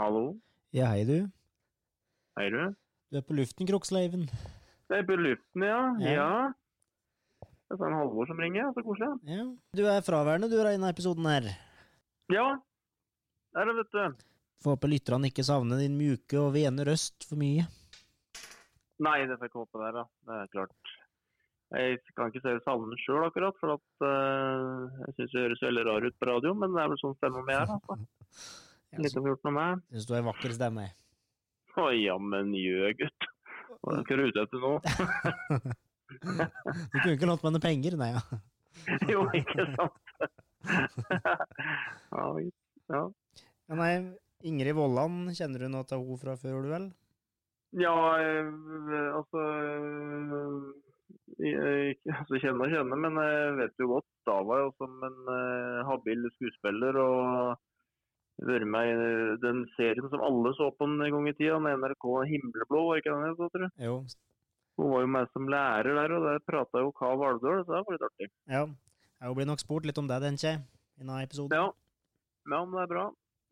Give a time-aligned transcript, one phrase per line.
[0.00, 0.40] Hallo,
[0.72, 1.28] Ja, hei du.
[2.38, 2.60] hei du.
[3.12, 4.22] Du er på luften, Kroksleiven.
[4.88, 5.80] Det er på luften, ja.
[6.00, 6.12] Ja.
[6.14, 7.48] Ja.
[7.68, 9.10] Det er sånn Halvor som ringer, så koselig.
[9.28, 9.44] Ja.
[9.76, 11.50] Du er fraværende, du, i denne episoden her.
[12.32, 12.46] Ja,
[13.52, 14.24] det er det, vet du.
[14.64, 17.68] Får håpe lytterne ikke savner din mjuke og vene røst for mye.
[19.04, 20.06] Nei, det får jeg ikke håpe der, da.
[20.30, 20.96] Det er klart.
[21.76, 25.68] Jeg kan ikke se det savner sjøl akkurat, for at uh, jeg syns det høres
[25.68, 28.00] veldig rar ut på radio, men det er vel sånn stemmer mi er, altså.
[28.98, 29.82] Litt om gjort noe med.
[29.92, 30.88] Syns du er vakker stemme.
[31.78, 33.28] Å, jammen gjø, gutt.
[33.80, 34.72] Hva er du ute etter nå?
[36.10, 38.20] Du kunne ikke lånt meg noen penger, nei ja.
[39.12, 40.00] jo, ikke sant?
[42.10, 42.50] ja, ja.
[42.90, 43.02] ja.
[43.78, 43.92] Nei,
[44.50, 46.88] Ingrid Vollan, kjenner du noe til henne fra før, du vel?
[47.78, 48.50] Ja, eh,
[49.14, 50.58] altså eh,
[51.46, 54.98] jeg- Ikke altså, kjenne og kjenne, men jeg vet jo godt da var jeg som
[55.06, 57.54] en eh, habil skuespiller og
[58.46, 62.06] vært med i den serien som alle så på en gang i tida, den NRK
[62.30, 63.72] Himmelblå, var ikke den het, tror jeg?
[63.86, 63.96] Jo.
[64.80, 67.82] Hun var jo med som lærer der, og der prata jo Kav Alvdal, så det
[67.84, 68.30] var litt artig.
[68.48, 68.64] Ja.
[69.20, 70.62] Jeg blir nok spurt litt om det, tenker jeg,
[70.96, 71.52] i denne episoden.
[71.52, 71.66] Ja.
[72.48, 73.06] ja, men det er bra.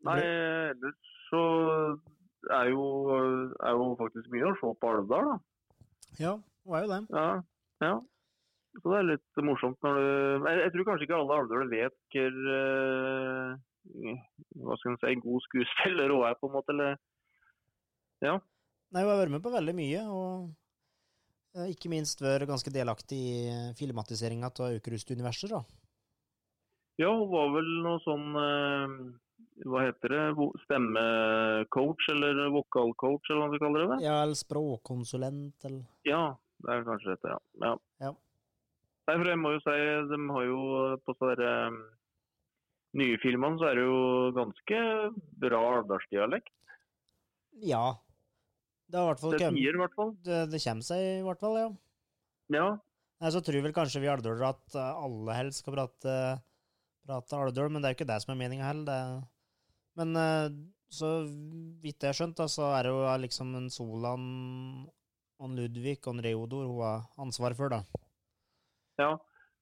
[0.07, 1.43] Nei, ellers så
[2.55, 2.85] er jo,
[3.59, 5.37] er jo faktisk mye å se på Alvdal, da.
[6.17, 7.03] Ja, hun er jo det.
[7.13, 7.27] Ja,
[7.85, 7.97] ja.
[8.79, 11.95] Så det er litt morsomt når du Jeg, jeg tror kanskje ikke alle alvdøle vet
[12.13, 13.55] hvor eh,
[13.89, 16.75] Hva skal en si god skuespiller òg er, på en måte.
[16.75, 16.97] Eller
[18.25, 18.39] Ja.
[18.89, 20.49] Nei, hun har vært med på veldig mye, og
[21.55, 25.61] eh, ikke minst vært ganske delaktig i eh, filmatiseringa av Aukrust-universet, da.
[26.99, 28.95] Ja, hun var vel noe sånn eh,
[29.69, 30.47] Hva heter det?
[30.65, 33.99] Stemmecoach eller vokalcoach, eller hva man kaller det?
[34.07, 36.23] Ja, eller språkkonsulent, eller Ja,
[36.65, 37.39] det er kanskje dette, ja.
[37.67, 37.75] ja.
[38.03, 38.11] Ja.
[39.07, 39.77] Nei, for jeg må jo si,
[40.09, 40.59] de har jo
[41.05, 41.53] på sånne
[42.97, 43.99] nye filmene så er det jo
[44.37, 44.79] ganske
[45.43, 46.53] bra aldersdialekt.
[47.61, 47.99] Ja.
[48.89, 50.13] Det har i hvert fall Det kommet i hvert fall.
[50.25, 51.69] det, det kommer seg, i hvert fall, ja.
[52.49, 52.69] Ja,
[53.19, 56.13] Nei, så tror vel kanskje vi alvdølere at eh, alle helst skal prate,
[57.05, 59.17] prate alvdøl, men det er jo ikke det som er meninga heller.
[59.99, 60.45] Men eh,
[60.89, 61.09] så
[61.83, 64.23] vidt jeg har skjønt, da, så er det jo liksom en Solan
[65.39, 67.83] en Ludvig og en Reodor hun har ansvar for, da.
[68.99, 69.11] ja.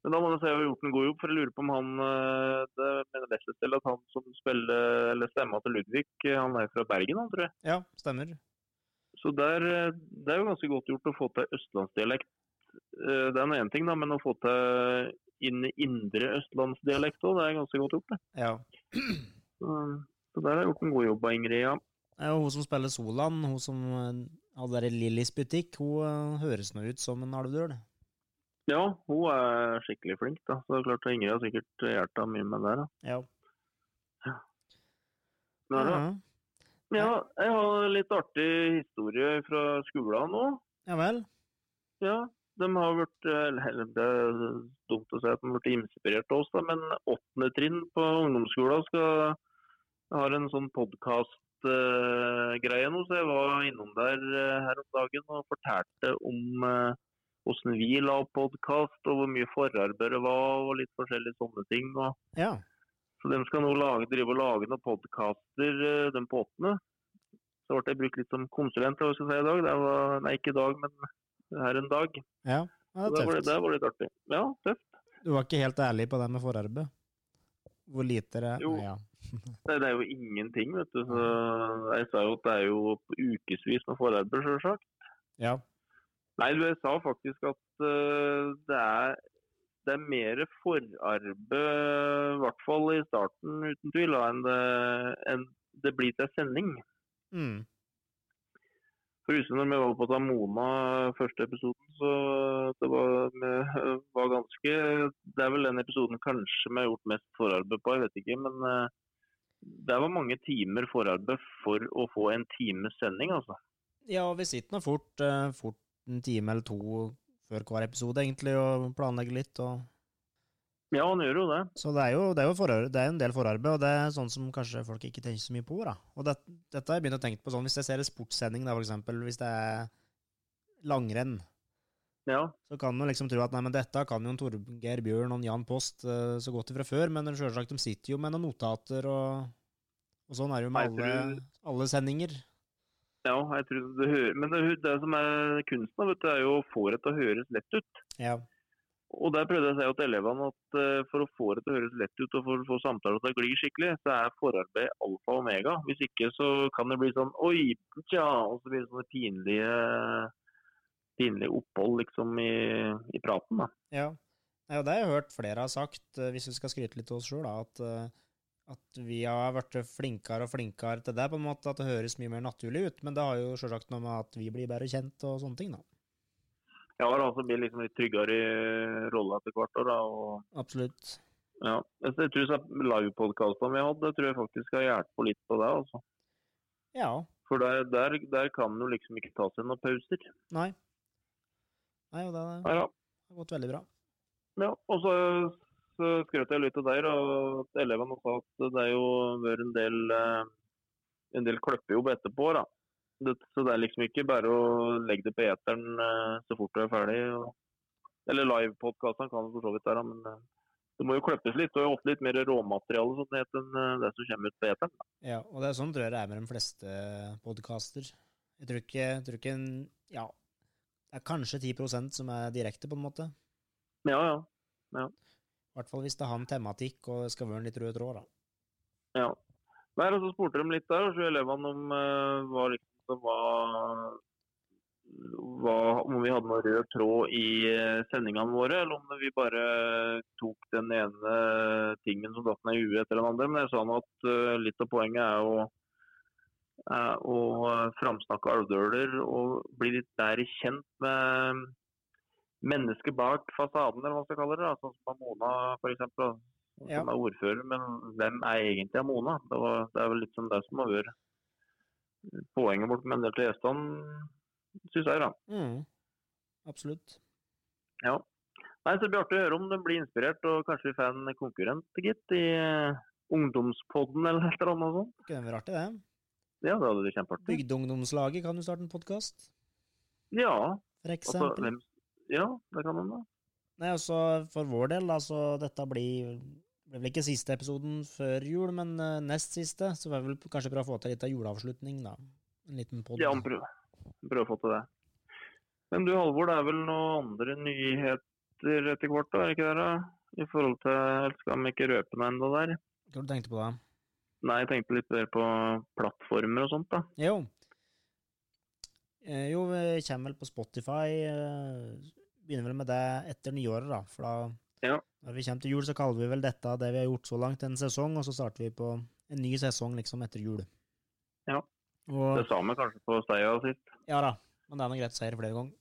[0.05, 1.53] Men da må du si at jeg har gjort en god jobb, for jeg lurer
[1.53, 5.73] på om han eh, Det mener lettest til at han som spiller, eller stemma til
[5.77, 7.53] Ludvig, eh, han er fra Bergen, han, tror jeg.
[7.67, 8.35] Ja, stemmer.
[9.17, 12.29] Så der, eh, det er jo ganske godt gjort å få til østlandsdialekt.
[12.77, 15.09] Det er nå én ting, da, men å få til
[15.47, 18.13] inn indre østlandsdialekt òg, det er ganske godt gjort.
[18.13, 18.19] det.
[18.37, 18.53] Ja.
[19.57, 19.75] Så,
[20.35, 21.71] så der har jeg gjort en god jobb av Ingrid, ja.
[22.27, 23.79] Jo hun som spiller Solan, hun som
[24.57, 27.73] hadde der Lillys butikk, hun høres nå ut som en alvdøl.
[28.67, 30.55] Ja, hun er skikkelig flink, da.
[30.65, 32.73] Så det er klart Ingrid har sikkert hjulpet mye med det.
[32.81, 32.85] da.
[33.07, 33.17] Ja.
[34.27, 34.35] Ja.
[35.77, 35.83] Ja.
[36.95, 37.07] ja,
[37.43, 40.43] jeg har en litt artig historie fra skolen nå.
[40.87, 41.17] ja vel.
[42.03, 42.17] Ja,
[42.61, 44.31] de har vært eller Det er
[44.91, 48.01] dumt å si at de har blitt inspirert av oss, da, men åttende trinn på
[48.23, 49.07] ungdomsskolen skal
[50.15, 55.47] har en sånn podkast-greie nå, så jeg var innom der eh, her om dagen og
[55.51, 56.91] fortalte om eh,
[57.47, 61.63] hvordan vi la opp podkast, og hvor mye forarbeid det var, og litt forskjellige sånne
[61.71, 61.93] ting.
[61.95, 62.51] Og, Ja.
[63.21, 66.77] så de skal nå lage, drive og lage noen podkaster, de på åttende.
[67.67, 69.63] Så ble jeg brukt litt som konsulent, hva skal jeg si i dag.
[69.65, 72.19] Det var, nei, ikke i dag, men her en dag.
[72.47, 72.61] Ja,
[72.95, 74.09] ja det det var, det var litt artig.
[74.31, 74.83] Ja, tøft.
[75.25, 76.87] Du var ikke helt ærlig på det med forarbeid?
[77.87, 78.59] Hvor lite det er?
[78.63, 78.75] Jo.
[78.83, 78.95] Ja.
[79.67, 81.01] Det, det er jo ingenting, vet du.
[81.03, 81.17] Så
[81.97, 82.77] jeg sa jo at det er jo
[83.17, 84.83] ukevis med forarbeid, selvsagt.
[85.43, 85.57] ja.
[86.37, 89.17] Nei, du, sa faktisk at uh, det er
[89.87, 94.59] det er mer forarbeid, i hvert fall i starten, uten tvil, da, enn det,
[95.31, 95.45] enn
[95.85, 96.73] det blir til sending.
[97.31, 97.61] Mm.
[99.27, 100.67] For husker når vi var på Tamona
[101.17, 102.11] første episoden, så
[102.79, 103.33] det var,
[104.15, 104.75] var ganske
[105.35, 108.37] Det er vel den episoden kanskje vi har gjort mest forarbeid på, jeg vet ikke.
[108.45, 108.93] Men eh,
[109.89, 113.59] det var mange timer forarbeid for å få en times sending, altså.
[114.07, 116.79] Ja, vi sitter nå fort, eh, fort en time eller to
[117.47, 119.63] før hver episode, egentlig, og planlegger litt.
[119.63, 119.85] og...
[120.95, 121.59] Ja, han gjør jo det.
[121.79, 123.91] Så det er jo, det er jo forarbeid, det er en del forarbeid, og det
[123.91, 125.81] er sånn som kanskje folk ikke tenker så mye på.
[125.83, 125.97] da.
[126.15, 126.37] Og det,
[126.71, 128.85] dette har jeg begynt å tenke på sånn, hvis jeg ser en sportssending, da, for
[128.85, 129.87] eksempel, hvis det er
[130.87, 131.39] langrenn,
[132.27, 135.31] Ja, så kan man liksom tro at nei, men dette kan jo en Torgeir Bjørn
[135.31, 138.35] og en Jan Post uh, så godt fra før, men selvsagt, de sitter jo med
[138.35, 139.47] noen notater, og,
[140.27, 141.37] og sånn er det jo med alle,
[141.71, 142.35] alle sendinger.
[143.27, 146.53] Ja jeg tror det hører Men det, det som er kunsten, vet du, er jo
[146.57, 148.05] å få det til å høres lett ut.
[148.21, 148.37] Ja.
[149.15, 151.71] Og der prøvde jeg å si til elevene at eh, for å få det til
[151.71, 154.35] å høres lett ut og for å få samtalen til å gli skikkelig, så er
[154.41, 155.77] forarbeid alfa og omega.
[155.87, 157.71] Hvis ikke så kan det bli sånn oi,
[158.11, 159.71] tja, og så blir det sånne pinlige,
[161.21, 162.53] pinlige opphold liksom i,
[163.15, 163.63] i praten.
[163.63, 163.69] da.
[163.95, 164.07] Ja.
[164.67, 167.21] ja, det har jeg hørt flere har sagt, eh, hvis vi skal skryte litt av
[167.21, 168.09] oss sjøl, at, eh,
[168.67, 172.17] at vi har vært flinkere og flinkere til det, på en måte, at det høres
[172.19, 173.05] mye mer naturlig ut.
[173.07, 175.71] Men det har jo selvsagt noe med at vi blir bedre kjent og sånne ting,
[175.77, 175.83] da.
[176.97, 179.89] Ja, har altså blitt liksom litt tryggere i rolla etter hvert år.
[179.91, 181.17] da, og Absolutt.
[181.61, 181.77] ja.
[182.03, 182.55] Jeg tror
[182.89, 185.69] livepodkastene vi det tror jeg faktisk har hjulpet litt på det.
[185.79, 186.01] altså.
[186.97, 187.11] Ja.
[187.47, 190.25] For der, der, der kan jo liksom ikke ta seg noen pauser.
[190.57, 190.71] Nei.
[192.15, 192.87] Nei, og det ja.
[192.87, 193.81] har gått veldig bra.
[194.57, 195.13] Ja, og så,
[195.97, 199.05] så skrøt jeg litt av der, og elevene sa at det er jo
[199.43, 200.43] vært en del, eh,
[201.39, 202.51] en del kløppejobb etterpå.
[202.57, 202.65] da.
[203.25, 206.77] Det, så det er liksom ikke bare å legge det på eteren eh, så fort
[206.77, 207.17] du er ferdig.
[207.39, 207.49] Og,
[208.29, 210.39] eller livepodkastene kan for så vidt være, men eh,
[210.97, 211.77] det må jo kløppes litt.
[211.77, 214.95] Og ofte litt mer råmateriale sånn det heter, enn det som kommer ut på eteren.
[214.97, 215.11] da.
[215.33, 216.97] Ja, og det er sånn tror jeg det er med de fleste
[217.45, 218.11] podkaster.
[218.57, 219.69] Jeg tror ikke, jeg tror ikke en
[220.13, 220.23] Ja,
[221.11, 223.31] det er kanskje 10% som er direkte, på en måte.
[224.07, 224.37] Ja, Ja,
[225.01, 225.07] ja.
[225.77, 228.17] I hvert fall hvis det har en tematikk og skal være en litt rød tråd,
[228.17, 228.23] da.
[229.21, 229.27] ja.
[229.97, 233.21] Nei, og så spurte de litt der, og så elevene om uh, hva liksom
[235.61, 239.61] hva, om vi hadde noen rød tråd i eh, sendingene våre, eller om vi bare
[240.41, 241.37] tok den ene
[242.03, 243.47] tingen som datt ned i huet etter den andre.
[243.47, 245.65] Men jeg sa nå at uh, litt av poenget er å,
[246.97, 247.39] er å
[248.01, 251.67] framsnakke alvdøler og bli litt bedre kjent med
[252.67, 254.71] mennesket bak fasaden, eller hva man skal kalle det.
[254.83, 256.05] Sånn som Mona f.eks.
[256.17, 256.99] Som Ja.
[257.01, 257.81] er ordfører, men
[258.19, 259.39] hvem er egentlig Mona?
[259.49, 261.13] Det, var, det er vel litt som det som har vært
[262.53, 264.27] poenget bort med en del til gjestene,
[264.93, 265.21] syns jeg.
[265.23, 265.29] da.
[265.49, 265.79] Mm.
[266.69, 267.15] Absolutt.
[268.03, 268.17] Ja.
[268.85, 271.09] Nei, så Det blir artig å høre om de blir inspirert, og kanskje vi får
[271.15, 272.99] en konkurrent, gitt, i eh,
[273.33, 275.15] Ungdomspodden eller et eller annet sånt.
[275.27, 275.87] Kunne vært artig, det.
[276.69, 277.47] Ja, det hadde vært kjempeartig.
[277.49, 279.49] Bygdeungdomslaget kan jo starte en podkast,
[280.31, 280.53] Ja,
[281.03, 281.63] for altså, eksempel.
[281.65, 281.81] hvem,
[282.33, 283.23] ja, det kan hende.
[283.77, 286.39] Nei, altså For vår del, da, så dette blir
[286.87, 289.91] blir vel ikke siste episoden før jul, men uh, nest siste.
[289.99, 292.15] Så får vi vel kanskje prøve å få til litt av juleavslutning, da.
[292.67, 293.21] En liten podd.
[293.21, 293.63] Ja, prøv,
[294.27, 294.83] prøv å få til det.
[295.91, 299.75] Men du Halvor, det er vel noen andre nyheter etter hvert, da, er ikke det?
[299.83, 299.91] da?
[300.37, 302.73] I forhold til eller Skal vi ikke røpe noe ennå der?
[303.13, 303.69] Hva du tenkt på da?
[304.47, 305.43] Nei, jeg tenkte litt mer på
[305.97, 307.01] plattformer og sånt, da.
[307.21, 307.39] Jo.
[309.27, 311.07] Eh, jo, vi kommer vel på Spotify.
[311.27, 312.13] Eh,
[312.47, 313.01] begynner vel med det
[313.33, 314.01] etter nyåret, da.
[314.07, 314.51] For da
[314.87, 314.99] Ja.
[315.25, 317.37] når vi kommer til jul, så kaller vi vel dette det vi har gjort så
[317.39, 318.93] langt, en sesong, og så starter vi på
[319.29, 320.65] en ny sesong liksom etter jul.
[321.47, 321.57] Ja.
[322.09, 323.77] Og, Det samme kanskje på Steia sitt.
[324.07, 324.37] ja da,
[324.69, 325.73] men det er noe greit å si det flere ganger.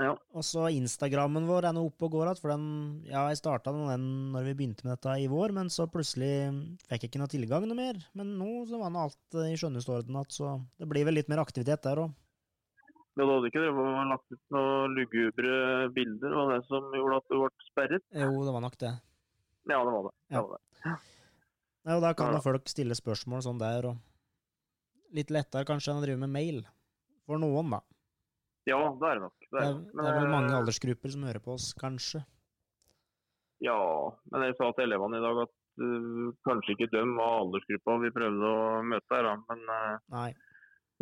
[0.00, 0.12] Ja.
[0.32, 3.72] Og så Instagrammen vår er nå oppe og går igjen, for den Ja, jeg starta
[3.72, 7.26] den når vi begynte med dette i vår, men så plutselig fikk jeg ikke noe
[7.26, 7.94] tilgang noe mer.
[8.14, 11.28] Men nå så var nå alt i skjønneste orden igjen, så det blir vel litt
[11.28, 12.14] mer aktivitet der òg.
[13.18, 15.54] Du hadde ikke det var lagt ut noen lugubre
[15.90, 18.04] bilder, var det som gjorde at du ble sperret?
[18.14, 18.92] Jo, det var nok det.
[19.68, 20.12] Ja, det var det.
[20.30, 20.92] det, var det.
[21.88, 26.02] Ja, og Da kan Ja, folk stille spørsmål sånn der, og litt lettere kanskje enn
[26.02, 26.62] å drive med mail.
[27.26, 27.82] For noen, da.
[28.68, 29.38] Ja, det er det nok.
[29.42, 32.22] Det Det er, det, det er vel mange aldersgrupper som hører på oss, kanskje.
[33.64, 33.78] Ja,
[34.30, 38.14] men jeg sa til elevene i dag at uh, kanskje ikke de var aldersgruppa vi
[38.14, 39.34] prøvde å møte her, da.
[39.50, 40.28] Men, uh, Nei.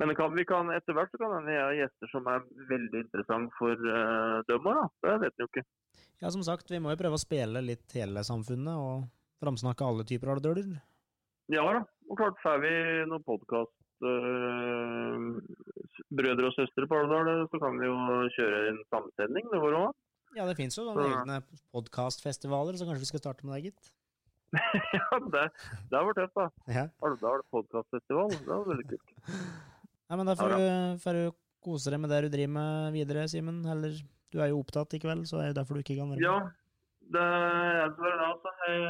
[0.00, 3.04] Men kan, vi kan, etter hvert så kan hende jeg har gjester som er veldig
[3.06, 4.82] interessante for uh, dem òg.
[5.04, 5.64] Det vet vi jo ikke.
[6.20, 9.08] Ja, som sagt, vi må jo prøve å spille litt hele samfunnet, og
[9.42, 10.76] framsnakke alle typer alvdøler.
[11.52, 11.82] Ja da.
[12.10, 12.72] Og klart får vi
[13.08, 13.74] noen podkast
[16.16, 17.96] brødre og søstre på Alvdal, så kan vi jo
[18.36, 19.94] kjøre en samsending det går òg.
[20.36, 23.70] Ja, det fins jo Så- noen egne podkastfestivaler, så kanskje vi skal starte med det,
[23.70, 23.92] gitt.
[24.96, 25.50] ja, det,
[25.90, 26.48] det har vært tøft, da.
[26.68, 26.84] Ja.
[27.02, 28.28] Alvdal podkastfestival.
[28.30, 29.10] Det var veldig kult.
[30.06, 30.66] Nei, men da får du,
[31.02, 31.24] får du
[31.66, 33.62] kose deg med det du driver med videre, Simen.
[33.66, 33.96] Eller
[34.32, 36.26] du er jo opptatt i kveld, så er det derfor du ikke kan være med.
[36.26, 36.36] Ja,
[37.14, 38.52] det er bare da, altså.
[38.66, 38.86] jeg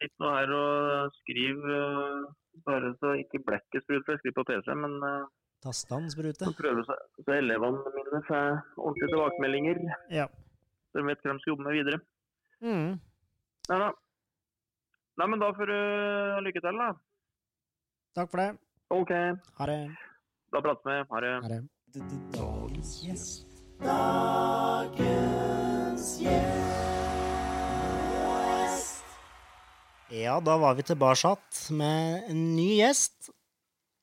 [0.00, 2.28] sitter nå her og skriver øh,
[2.68, 5.26] bare så ikke blekket spruter, jeg skriver på PC, men øh,
[5.64, 6.44] Tastene spruter.
[6.48, 9.82] så prøver så, så elevene mine får ordentlige tilbakemeldinger,
[10.12, 10.26] Ja.
[10.92, 12.00] så de vet hva de skal jobbe med videre.
[12.64, 12.90] Mm.
[13.70, 13.90] Nei da.
[15.20, 15.78] Nei, men da får du
[16.48, 16.88] lykke til, da.
[18.18, 18.50] Takk for det.
[18.92, 19.12] OK,
[19.60, 19.78] Ha det.
[20.54, 20.96] Da prates vi.
[21.10, 21.60] Ha det.
[22.34, 23.46] Dagens gjest.
[24.74, 26.70] Dagens gjest.
[30.14, 31.34] Ja, da var vi tilbake
[31.74, 33.30] med en ny gjest.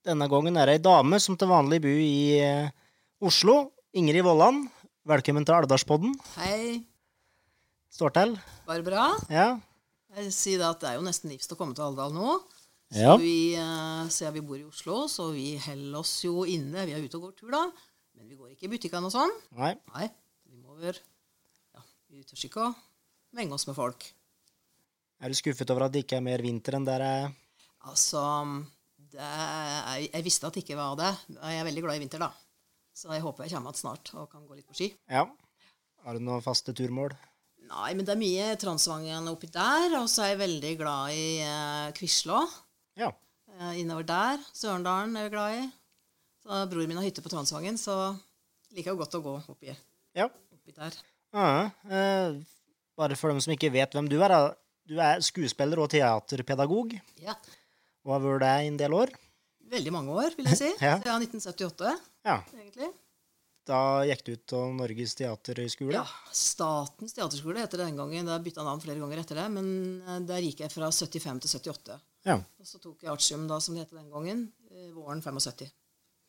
[0.03, 2.72] Denne gangen er det ei dame som til vanlig bor i eh,
[3.22, 3.72] Oslo.
[3.93, 4.63] Ingrid Vollan.
[5.08, 6.12] Velkommen til Alvdalspodden.
[6.41, 6.81] Hei,
[7.91, 8.36] Står til?
[8.67, 9.05] bare bra.
[9.29, 9.60] Ja.
[10.17, 12.38] Jeg sier da at det er jo nesten livs å komme til Alvdal nå.
[12.91, 13.15] Så Ja.
[13.17, 16.86] vi, eh, siden vi bor i Oslo, så vi holder oss jo inne.
[16.86, 17.71] Vi er ute og går tur, da.
[18.17, 19.31] Men vi går ikke i butikkene og sånn.
[19.55, 19.75] Nei.
[19.95, 20.10] Nei,
[20.50, 20.98] vi må over
[21.74, 22.75] Ja, vi tør ikke å
[23.33, 24.03] menge oss med folk.
[25.21, 27.33] Er du skuffet over at det ikke er mer vinter enn der er?
[27.86, 28.21] Altså
[29.12, 31.17] det er, Jeg visste at det ikke var det.
[31.29, 32.31] Jeg er veldig glad i vinter, da.
[32.93, 34.93] Så jeg håper jeg kommer igjen snart og kan gå litt på ski.
[35.10, 35.25] Ja.
[36.03, 37.15] Har du noen faste turmål?
[37.69, 39.95] Nei, men det er mye Transvangen oppi der.
[40.01, 42.41] Og så er jeg veldig glad i eh, Quisla.
[43.00, 43.12] Ja.
[43.60, 44.41] Eh, innover der.
[44.55, 45.65] Sørendalen er vi glad i.
[46.41, 47.95] Så Broren min har hytte på Transvangen, så
[48.74, 49.75] liker jeg godt å gå oppi,
[50.17, 50.25] Ja.
[50.27, 50.95] oppi der.
[51.33, 52.39] Ja, eh,
[52.98, 54.27] bare for dem som ikke vet hvem du er.
[54.29, 54.55] da.
[54.88, 57.36] Du er skuespiller og teaterpedagog, Ja.
[58.03, 59.10] og har vært det i en del år.
[59.69, 60.71] Veldig mange år, vil jeg si.
[60.81, 60.98] Ja.
[61.00, 62.91] Siden 1978, Ja, egentlig.
[63.65, 65.93] Da gikk du ut av Norges teaterhøgskole.
[65.93, 68.25] Ja, Statens teaterskole heter det den gangen.
[68.25, 69.51] Det har bytta navn flere ganger etter det.
[69.51, 72.00] Men eh, der gikk jeg fra 75 til 78.
[72.27, 72.35] Ja.
[72.59, 75.71] Og så tok jeg artium, da, som det het den gangen, eh, våren 75.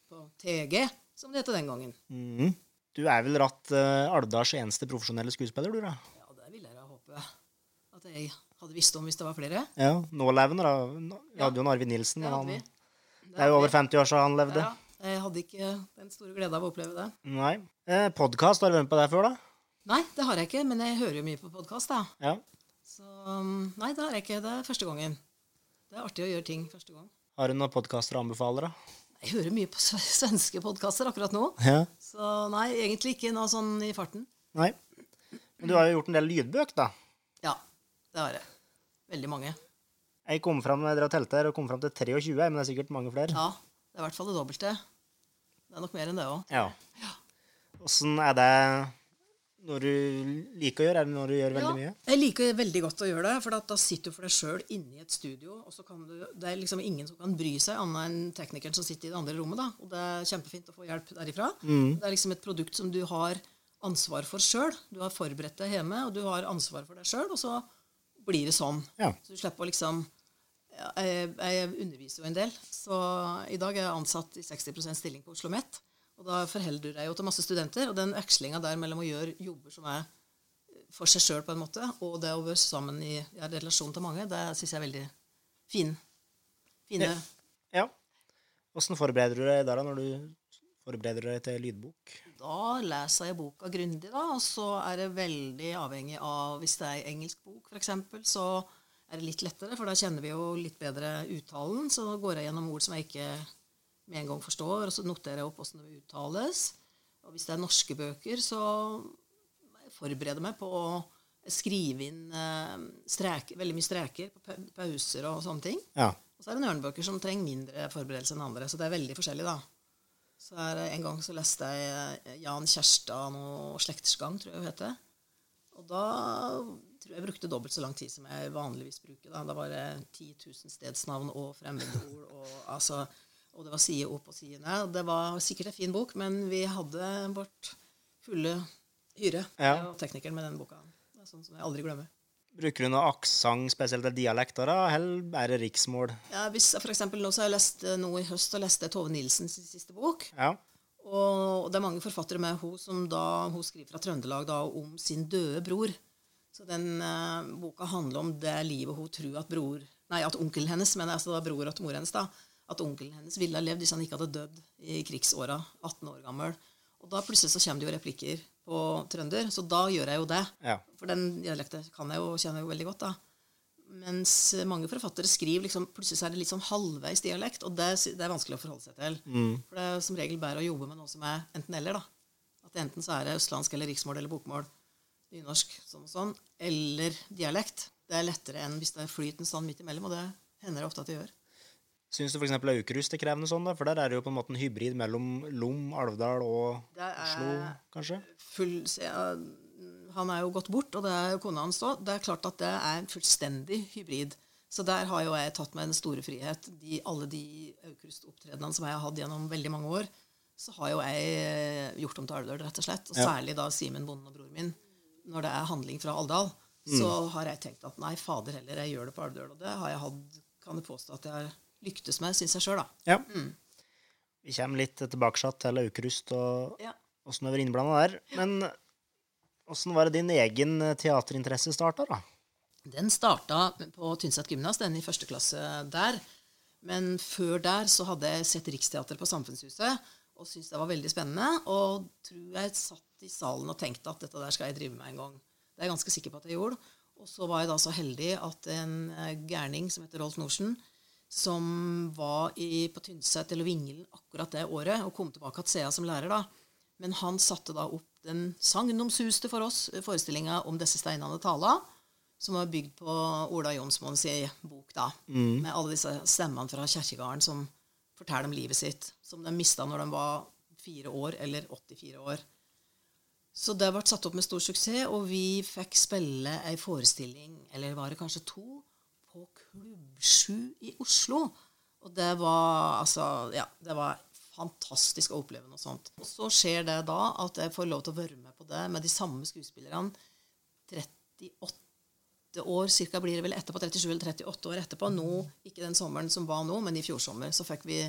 [0.08, 1.92] På TG, som det het den gangen.
[2.08, 2.54] Mhm.
[2.94, 5.94] Du er vel ratt uh, Alvdals eneste profesjonelle skuespiller, du, da?
[6.18, 7.16] Ja, det ville jeg da håpe
[7.96, 8.26] at jeg
[8.60, 9.62] hadde visst om hvis det var flere.
[9.80, 10.72] Ja, Nålevende, da.
[11.00, 14.04] Nå- Vi hadde jo en Arvid Nilsen, Det han, det er jo over 50 år
[14.10, 14.60] siden han levde.
[14.60, 14.74] Ja,
[15.08, 17.08] jeg hadde ikke den store gleda av å oppleve det.
[17.24, 17.54] Nei.
[17.88, 19.32] Eh, Podkast, har du vært med på det før, da?
[19.88, 22.04] Nei, det har jeg ikke, men jeg hører jo mye på podkast, da.
[22.20, 22.36] Ja.
[22.84, 24.42] Så um, nei, det har jeg ikke.
[24.44, 25.16] Det er første gangen.
[25.92, 27.08] Det er artig å gjøre ting første gang.
[27.36, 29.00] Har du noen podkaster å anbefale, da?
[29.20, 31.50] Jeg hører mye på svenske podkaster akkurat nå.
[31.60, 31.82] Ja.
[32.00, 34.22] Så nei, egentlig ikke noe sånn i farten.
[34.56, 34.70] Nei.
[35.60, 36.86] Men du har jo gjort en del lydbøk, da.
[37.44, 37.52] Ja,
[38.16, 38.48] det har jeg.
[39.12, 39.52] Veldig mange.
[40.32, 42.64] Jeg kom fram, jeg drev og telte her, og kom fram til 23, men det
[42.64, 43.36] er sikkert mange flere.
[43.36, 43.50] Ja,
[43.92, 44.72] det er i hvert fall det dobbelte.
[44.72, 46.56] Det er nok mer enn det òg.
[46.56, 47.12] Ja.
[47.84, 48.50] Åssen er det
[49.68, 49.92] når du
[50.58, 51.02] liker å gjøre?
[51.02, 51.92] Er det når du gjør veldig mye?
[52.08, 54.98] Jeg liker veldig godt å gjøre det, for da sitter du for deg sjøl inne
[54.98, 55.60] i et studio.
[55.62, 58.74] og så kan du, Det er liksom ingen som kan bry seg, annet enn teknikeren
[58.74, 59.60] som sitter i det andre rommet.
[59.60, 61.52] da, og Det er kjempefint å få hjelp derifra.
[61.62, 62.00] Mm.
[62.00, 63.38] Det er liksom et produkt som du har
[63.86, 64.74] ansvar for sjøl.
[64.90, 67.60] Du har forberedt deg hjemme, og du har ansvar for deg sjøl, og så
[68.26, 68.82] blir det sånn.
[68.98, 69.12] Ja.
[69.22, 70.04] Så du slipper å liksom
[70.72, 72.98] ja, jeg, jeg underviser jo en del, så
[73.52, 75.82] i dag er jeg ansatt i 60% stilling på Oslo OsloMet.
[76.20, 79.06] Og da forholder du deg jo til masse studenter, og den vekslinga der mellom å
[79.06, 80.04] gjøre jobber som er
[80.92, 84.04] for seg sjøl, på en måte, og det å være sammen i ja, relasjon til
[84.04, 85.06] mange, det syns jeg er veldig
[85.72, 85.94] fin.
[86.90, 87.14] Fine
[87.72, 87.86] Ja.
[88.76, 90.06] Åssen forbereder du deg der da, når du
[90.84, 92.12] forbereder deg til lydbok?
[92.42, 96.88] Da leser jeg boka grundig, da, og så er det veldig avhengig av Hvis det
[96.88, 97.90] er engelsk bok, f.eks.,
[98.28, 98.46] så
[99.12, 101.90] er det litt lettere, for da kjenner vi jo litt bedre uttalen.
[101.92, 103.28] Så går jeg gjennom ord som jeg ikke
[104.12, 106.62] med en gang forstår, og så noterer jeg opp hvordan det uttales.
[107.24, 108.62] Og hvis det er norske bøker, så
[109.96, 110.86] forbereder jeg meg på å
[111.52, 112.74] skrive inn eh,
[113.10, 115.80] streker, veldig mye streker på pauser og sånne ting.
[115.98, 116.12] Ja.
[116.12, 118.68] Og så er det noen som trenger mindre forberedelse enn andre.
[118.70, 119.56] Så det er veldig forskjellig, da.
[120.42, 124.66] Så er det En gang så leste jeg Jan Kjærstad noe 'Slektersgang', tror jeg hun
[124.66, 124.96] heter.
[125.78, 126.06] Og da
[127.02, 129.30] tror jeg jeg brukte dobbelt så lang tid som jeg vanligvis bruker.
[129.30, 132.26] Da, da var det 10 000 stedsnavn og fremmedord.
[132.40, 133.04] Og, altså,
[133.52, 134.86] og det var side opp og side ned.
[134.86, 137.74] Og Det var sikkert en fin bok, men vi hadde vårt
[138.24, 138.56] fulle
[139.20, 139.44] hyre.
[139.58, 139.76] Ja.
[139.90, 140.80] Og teknikeren med den boka.
[141.12, 142.08] Det er sånn som jeg aldri glemmer.
[142.52, 146.12] Bruker du noe aksent, spesielt til dialekter, da, eller er det riksmål?
[146.34, 149.12] Ja, hvis for eksempel, nå så har jeg lest noe i høst, og leste Tove
[149.12, 150.26] Nilsens siste bok.
[150.36, 150.50] Ja.
[151.08, 154.98] Og det er mange forfattere med hun som da, hun skriver fra Trøndelag da, om
[155.00, 155.92] sin døde bror.
[156.52, 159.80] Så den eh, boka handler om det livet hun tror at bror
[160.12, 162.26] Nei, at onkelen hennes, men altså da bror og mor hennes, da.
[162.70, 166.22] At onkelen hennes ville ha levd hvis han ikke hadde dødd i krigsåra, 18 år
[166.26, 166.54] gammel.
[167.02, 168.78] Og da plutselig så kommer det jo replikker på
[169.10, 170.40] trønder, så da gjør jeg jo det.
[170.62, 170.78] Ja.
[170.98, 173.12] For den dialekten kan jeg jo, kjenner jeg jo veldig godt, da.
[174.02, 174.32] Mens
[174.70, 178.24] mange forfattere skriver liksom, plutselig så er det litt sånn halvveis dialekt, og det, det
[178.24, 179.18] er vanskelig å forholde seg til.
[179.26, 179.56] Mm.
[179.66, 182.62] For det er som regel bedre å jobbe med noe som er enten-eller, da.
[182.70, 184.64] At enten så er det østlandsk eller riksmål eller bokmål,
[185.34, 187.90] nynorsk, sånn og sånn, eller dialekt.
[188.08, 190.24] Det er lettere enn hvis det er flyt en stand midt imellom, og det
[190.64, 191.34] hender det ofte at det gjør.
[192.12, 192.52] Syns du f.eks.
[192.60, 193.72] Aukrust er krevende sånn, da?
[193.78, 196.82] For der er det jo på en måte en hybrid mellom Lom, Alvdal og
[197.24, 197.50] Oslo,
[197.94, 198.18] kanskje?
[198.52, 199.32] full ja,
[200.12, 202.02] Han er jo gått bort, og det er jo kona hans òg.
[202.04, 204.36] Det er klart at det er en fullstendig hybrid.
[204.72, 206.68] Så der har jo jeg tatt meg en store frihet.
[206.80, 207.40] De, alle de
[207.90, 210.06] Aukrust-opptredenene som jeg har hatt gjennom veldig mange år,
[210.56, 213.08] så har jo jeg eh, gjort om til Alvdal, rett og slett.
[213.12, 213.24] Og Ja.
[213.32, 214.70] særlig da Simen, bonden og broren min.
[215.32, 216.52] Når det er handling fra Alvdal,
[216.88, 219.50] så har jeg tenkt at nei, fader heller, jeg gjør det på Alvdal.
[219.56, 221.52] Og det har jeg hatt, kan jeg påstå at jeg har
[221.82, 222.86] lyktes med, syns jeg sjøl, da.
[223.08, 223.18] Ja.
[224.42, 226.92] Vi kommer litt tilbake til Aukrust og Ja.
[227.26, 228.20] åssen du har vært innblanda der.
[228.36, 228.70] Men
[229.70, 232.20] åssen var det din egen teaterinteresse starta, da?
[232.84, 235.60] Den starta på Tynset gymnas, den i første klasse
[235.90, 236.18] der.
[236.82, 240.00] Men før der så hadde jeg sett Riksteatret på Samfunnshuset
[240.34, 241.62] og syntes det var veldig spennende.
[241.70, 245.12] Og tror jeg satt i salen og tenkte at dette der skal jeg drive med
[245.12, 245.36] en gang.
[245.38, 246.78] Det er jeg ganske sikker på at jeg gjorde.
[247.22, 250.74] Og så var jeg da så heldig at en eh, gærning som heter Rolf Norsen,
[251.32, 251.64] som
[252.12, 256.04] var i, på Tynset eller Vingelen akkurat det året, og kom tilbake til SEA som
[256.04, 256.42] lærer da.
[257.00, 261.78] Men han satte da opp den sagnomsuste for oss forestillinga om disse steinene tala,
[262.42, 263.16] som var bygd på
[263.54, 264.26] Ola Jonsmoens
[264.60, 265.08] bok, da,
[265.62, 267.64] med alle disse stemmene fra kjerkegarden som
[268.18, 270.44] forteller om livet sitt, som de mista når de var
[270.82, 272.44] fire år eller 84 år.
[273.52, 277.96] Så det ble satt opp med stor suksess, og vi fikk spille ei forestilling, eller
[277.96, 278.82] var det kanskje to,
[279.32, 281.46] på Klubb 7 i Oslo.
[282.02, 283.24] Og det var altså
[283.54, 284.20] Ja, det var
[284.52, 286.12] fantastisk å oppleve noe sånt.
[286.20, 288.84] Og så skjer det da at jeg får lov til å være med på det
[288.92, 290.12] med de samme skuespillerne
[290.92, 295.08] 38 år cirka blir det vel etterpå, 37 eller 38 år etterpå.
[295.14, 295.28] Nå,
[295.64, 298.02] ikke den sommeren som var nå, men i fjor sommer, så fikk vi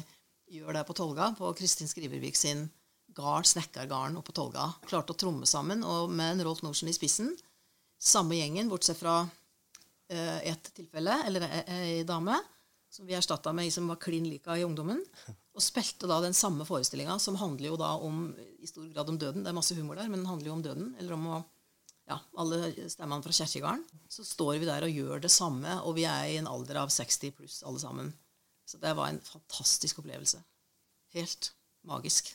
[0.52, 2.68] gjøre det på Tolga, på Kristin Skrivervik sin
[3.16, 4.68] gard, snekkergarden oppe på Tolga.
[4.90, 7.32] Klarte å tromme sammen, og med en Rolf Norsen i spissen.
[8.04, 9.22] Samme gjengen, bortsett fra
[10.10, 12.40] eh, ett tilfelle, eller ei, ei dame,
[12.94, 15.02] som vi erstatta med ei som var klin lika i ungdommen.
[15.54, 19.20] Og spilte da den samme forestillinga, som handler jo da om, i stor grad om
[19.22, 19.44] døden.
[19.46, 20.88] Det er masse humor der, men den handler jo om døden.
[20.98, 21.42] Eller om å
[22.10, 23.84] ja, alle stemmene fra kjerkegarden.
[24.12, 26.92] Så står vi der og gjør det samme, og vi er i en alder av
[26.94, 28.12] 60 pluss alle sammen.
[28.66, 30.42] Så det var en fantastisk opplevelse.
[31.14, 31.52] Helt
[31.88, 32.34] magisk.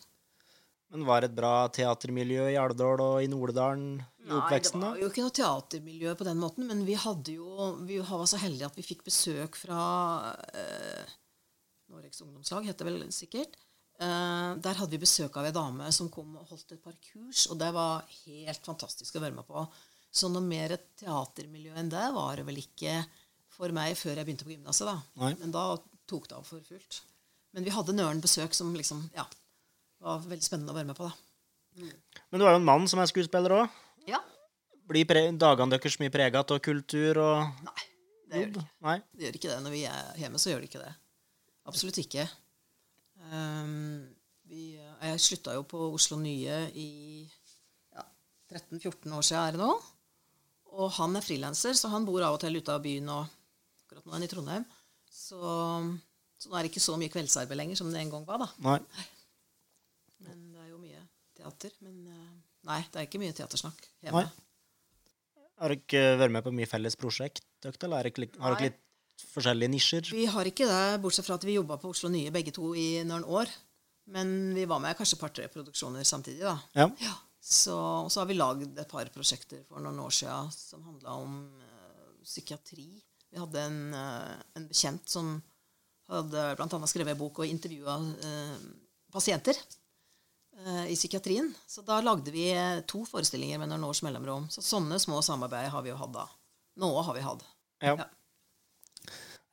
[0.89, 4.95] Men var det et bra teatermiljø i Alvdal og i Nordedalen i oppveksten, da?
[4.95, 7.99] Nei, det var jo ikke noe teatermiljø på den måten, men vi hadde jo Vi
[8.01, 9.81] var så heldige at vi fikk besøk fra
[10.57, 11.17] eh,
[11.93, 13.59] Norges ungdomslag, heter det vel sikkert.
[14.01, 17.45] Eh, der hadde vi besøk av ei dame som kom og holdt et par kurs,
[17.53, 19.65] og det var helt fantastisk å være med på.
[20.09, 23.03] Så noe mer et teatermiljø enn det var det vel ikke
[23.59, 24.89] for meg før jeg begynte på gymnaset.
[25.19, 25.75] Men da
[26.09, 27.03] tok det av for fullt.
[27.53, 29.25] Men vi hadde nøren besøk som liksom, ja,
[30.05, 31.89] var veldig spennende å være med på, da.
[32.31, 33.79] Men du er jo en mann som er skuespiller òg.
[34.09, 34.21] Ja.
[34.89, 35.07] Blir
[35.39, 37.89] dagene deres mye prega av kultur og Nei,
[38.29, 38.69] det gjør det ikke.
[38.87, 38.97] Nei?
[39.13, 39.59] Det gjør ikke det.
[39.65, 40.95] Når vi er hjemme, så gjør det ikke det.
[41.69, 42.25] Absolutt ikke.
[43.29, 44.09] Um,
[44.49, 46.89] vi, jeg slutta jo på Oslo Nye i
[47.93, 48.05] ja,
[48.55, 49.73] 13-14 år siden er det nå.
[50.79, 53.27] Og han er frilanser, så han bor av og til ute av byen, og
[53.85, 54.67] akkurat nå er han i Trondheim.
[55.13, 55.41] Så,
[56.39, 58.51] så nå er det ikke så mye kveldsarbeid lenger som det en gang var, da.
[58.65, 59.07] Nei.
[60.25, 61.05] Men det er jo mye
[61.49, 61.75] teater.
[61.85, 62.35] Men eh,
[62.69, 64.27] nei, det er ikke mye teatersnakk hjemme.
[64.27, 65.47] Nei.
[65.59, 70.11] Har dere vært med på mye felles prosjekt, eller er har dere litt forskjellige nisjer?
[70.15, 73.03] Vi har ikke det, bortsett fra at vi jobba på Oslo Nye begge to i
[73.07, 73.51] noen år.
[74.15, 76.55] Men vi var med kanskje et par-tre produksjoner samtidig, da.
[76.79, 76.87] Ja.
[77.03, 77.75] Ja, så,
[78.07, 81.35] og så har vi lagd et par prosjekter for noen år siden som handla om
[81.59, 82.89] uh, psykiatri.
[83.29, 85.35] Vi hadde en, uh, en bekjent som
[86.09, 86.81] hadde bl.a.
[86.89, 88.57] skrevet en bok og intervjua uh,
[89.13, 89.59] pasienter
[90.91, 91.53] i psykiatrien.
[91.67, 94.49] Så da lagde vi eh, to forestillinger med noen års mellomrom.
[94.51, 96.25] Så sånne små samarbeid har vi jo hatt da.
[96.83, 97.45] Noe har vi hatt.
[97.85, 97.95] Ja.
[98.01, 98.09] Ja.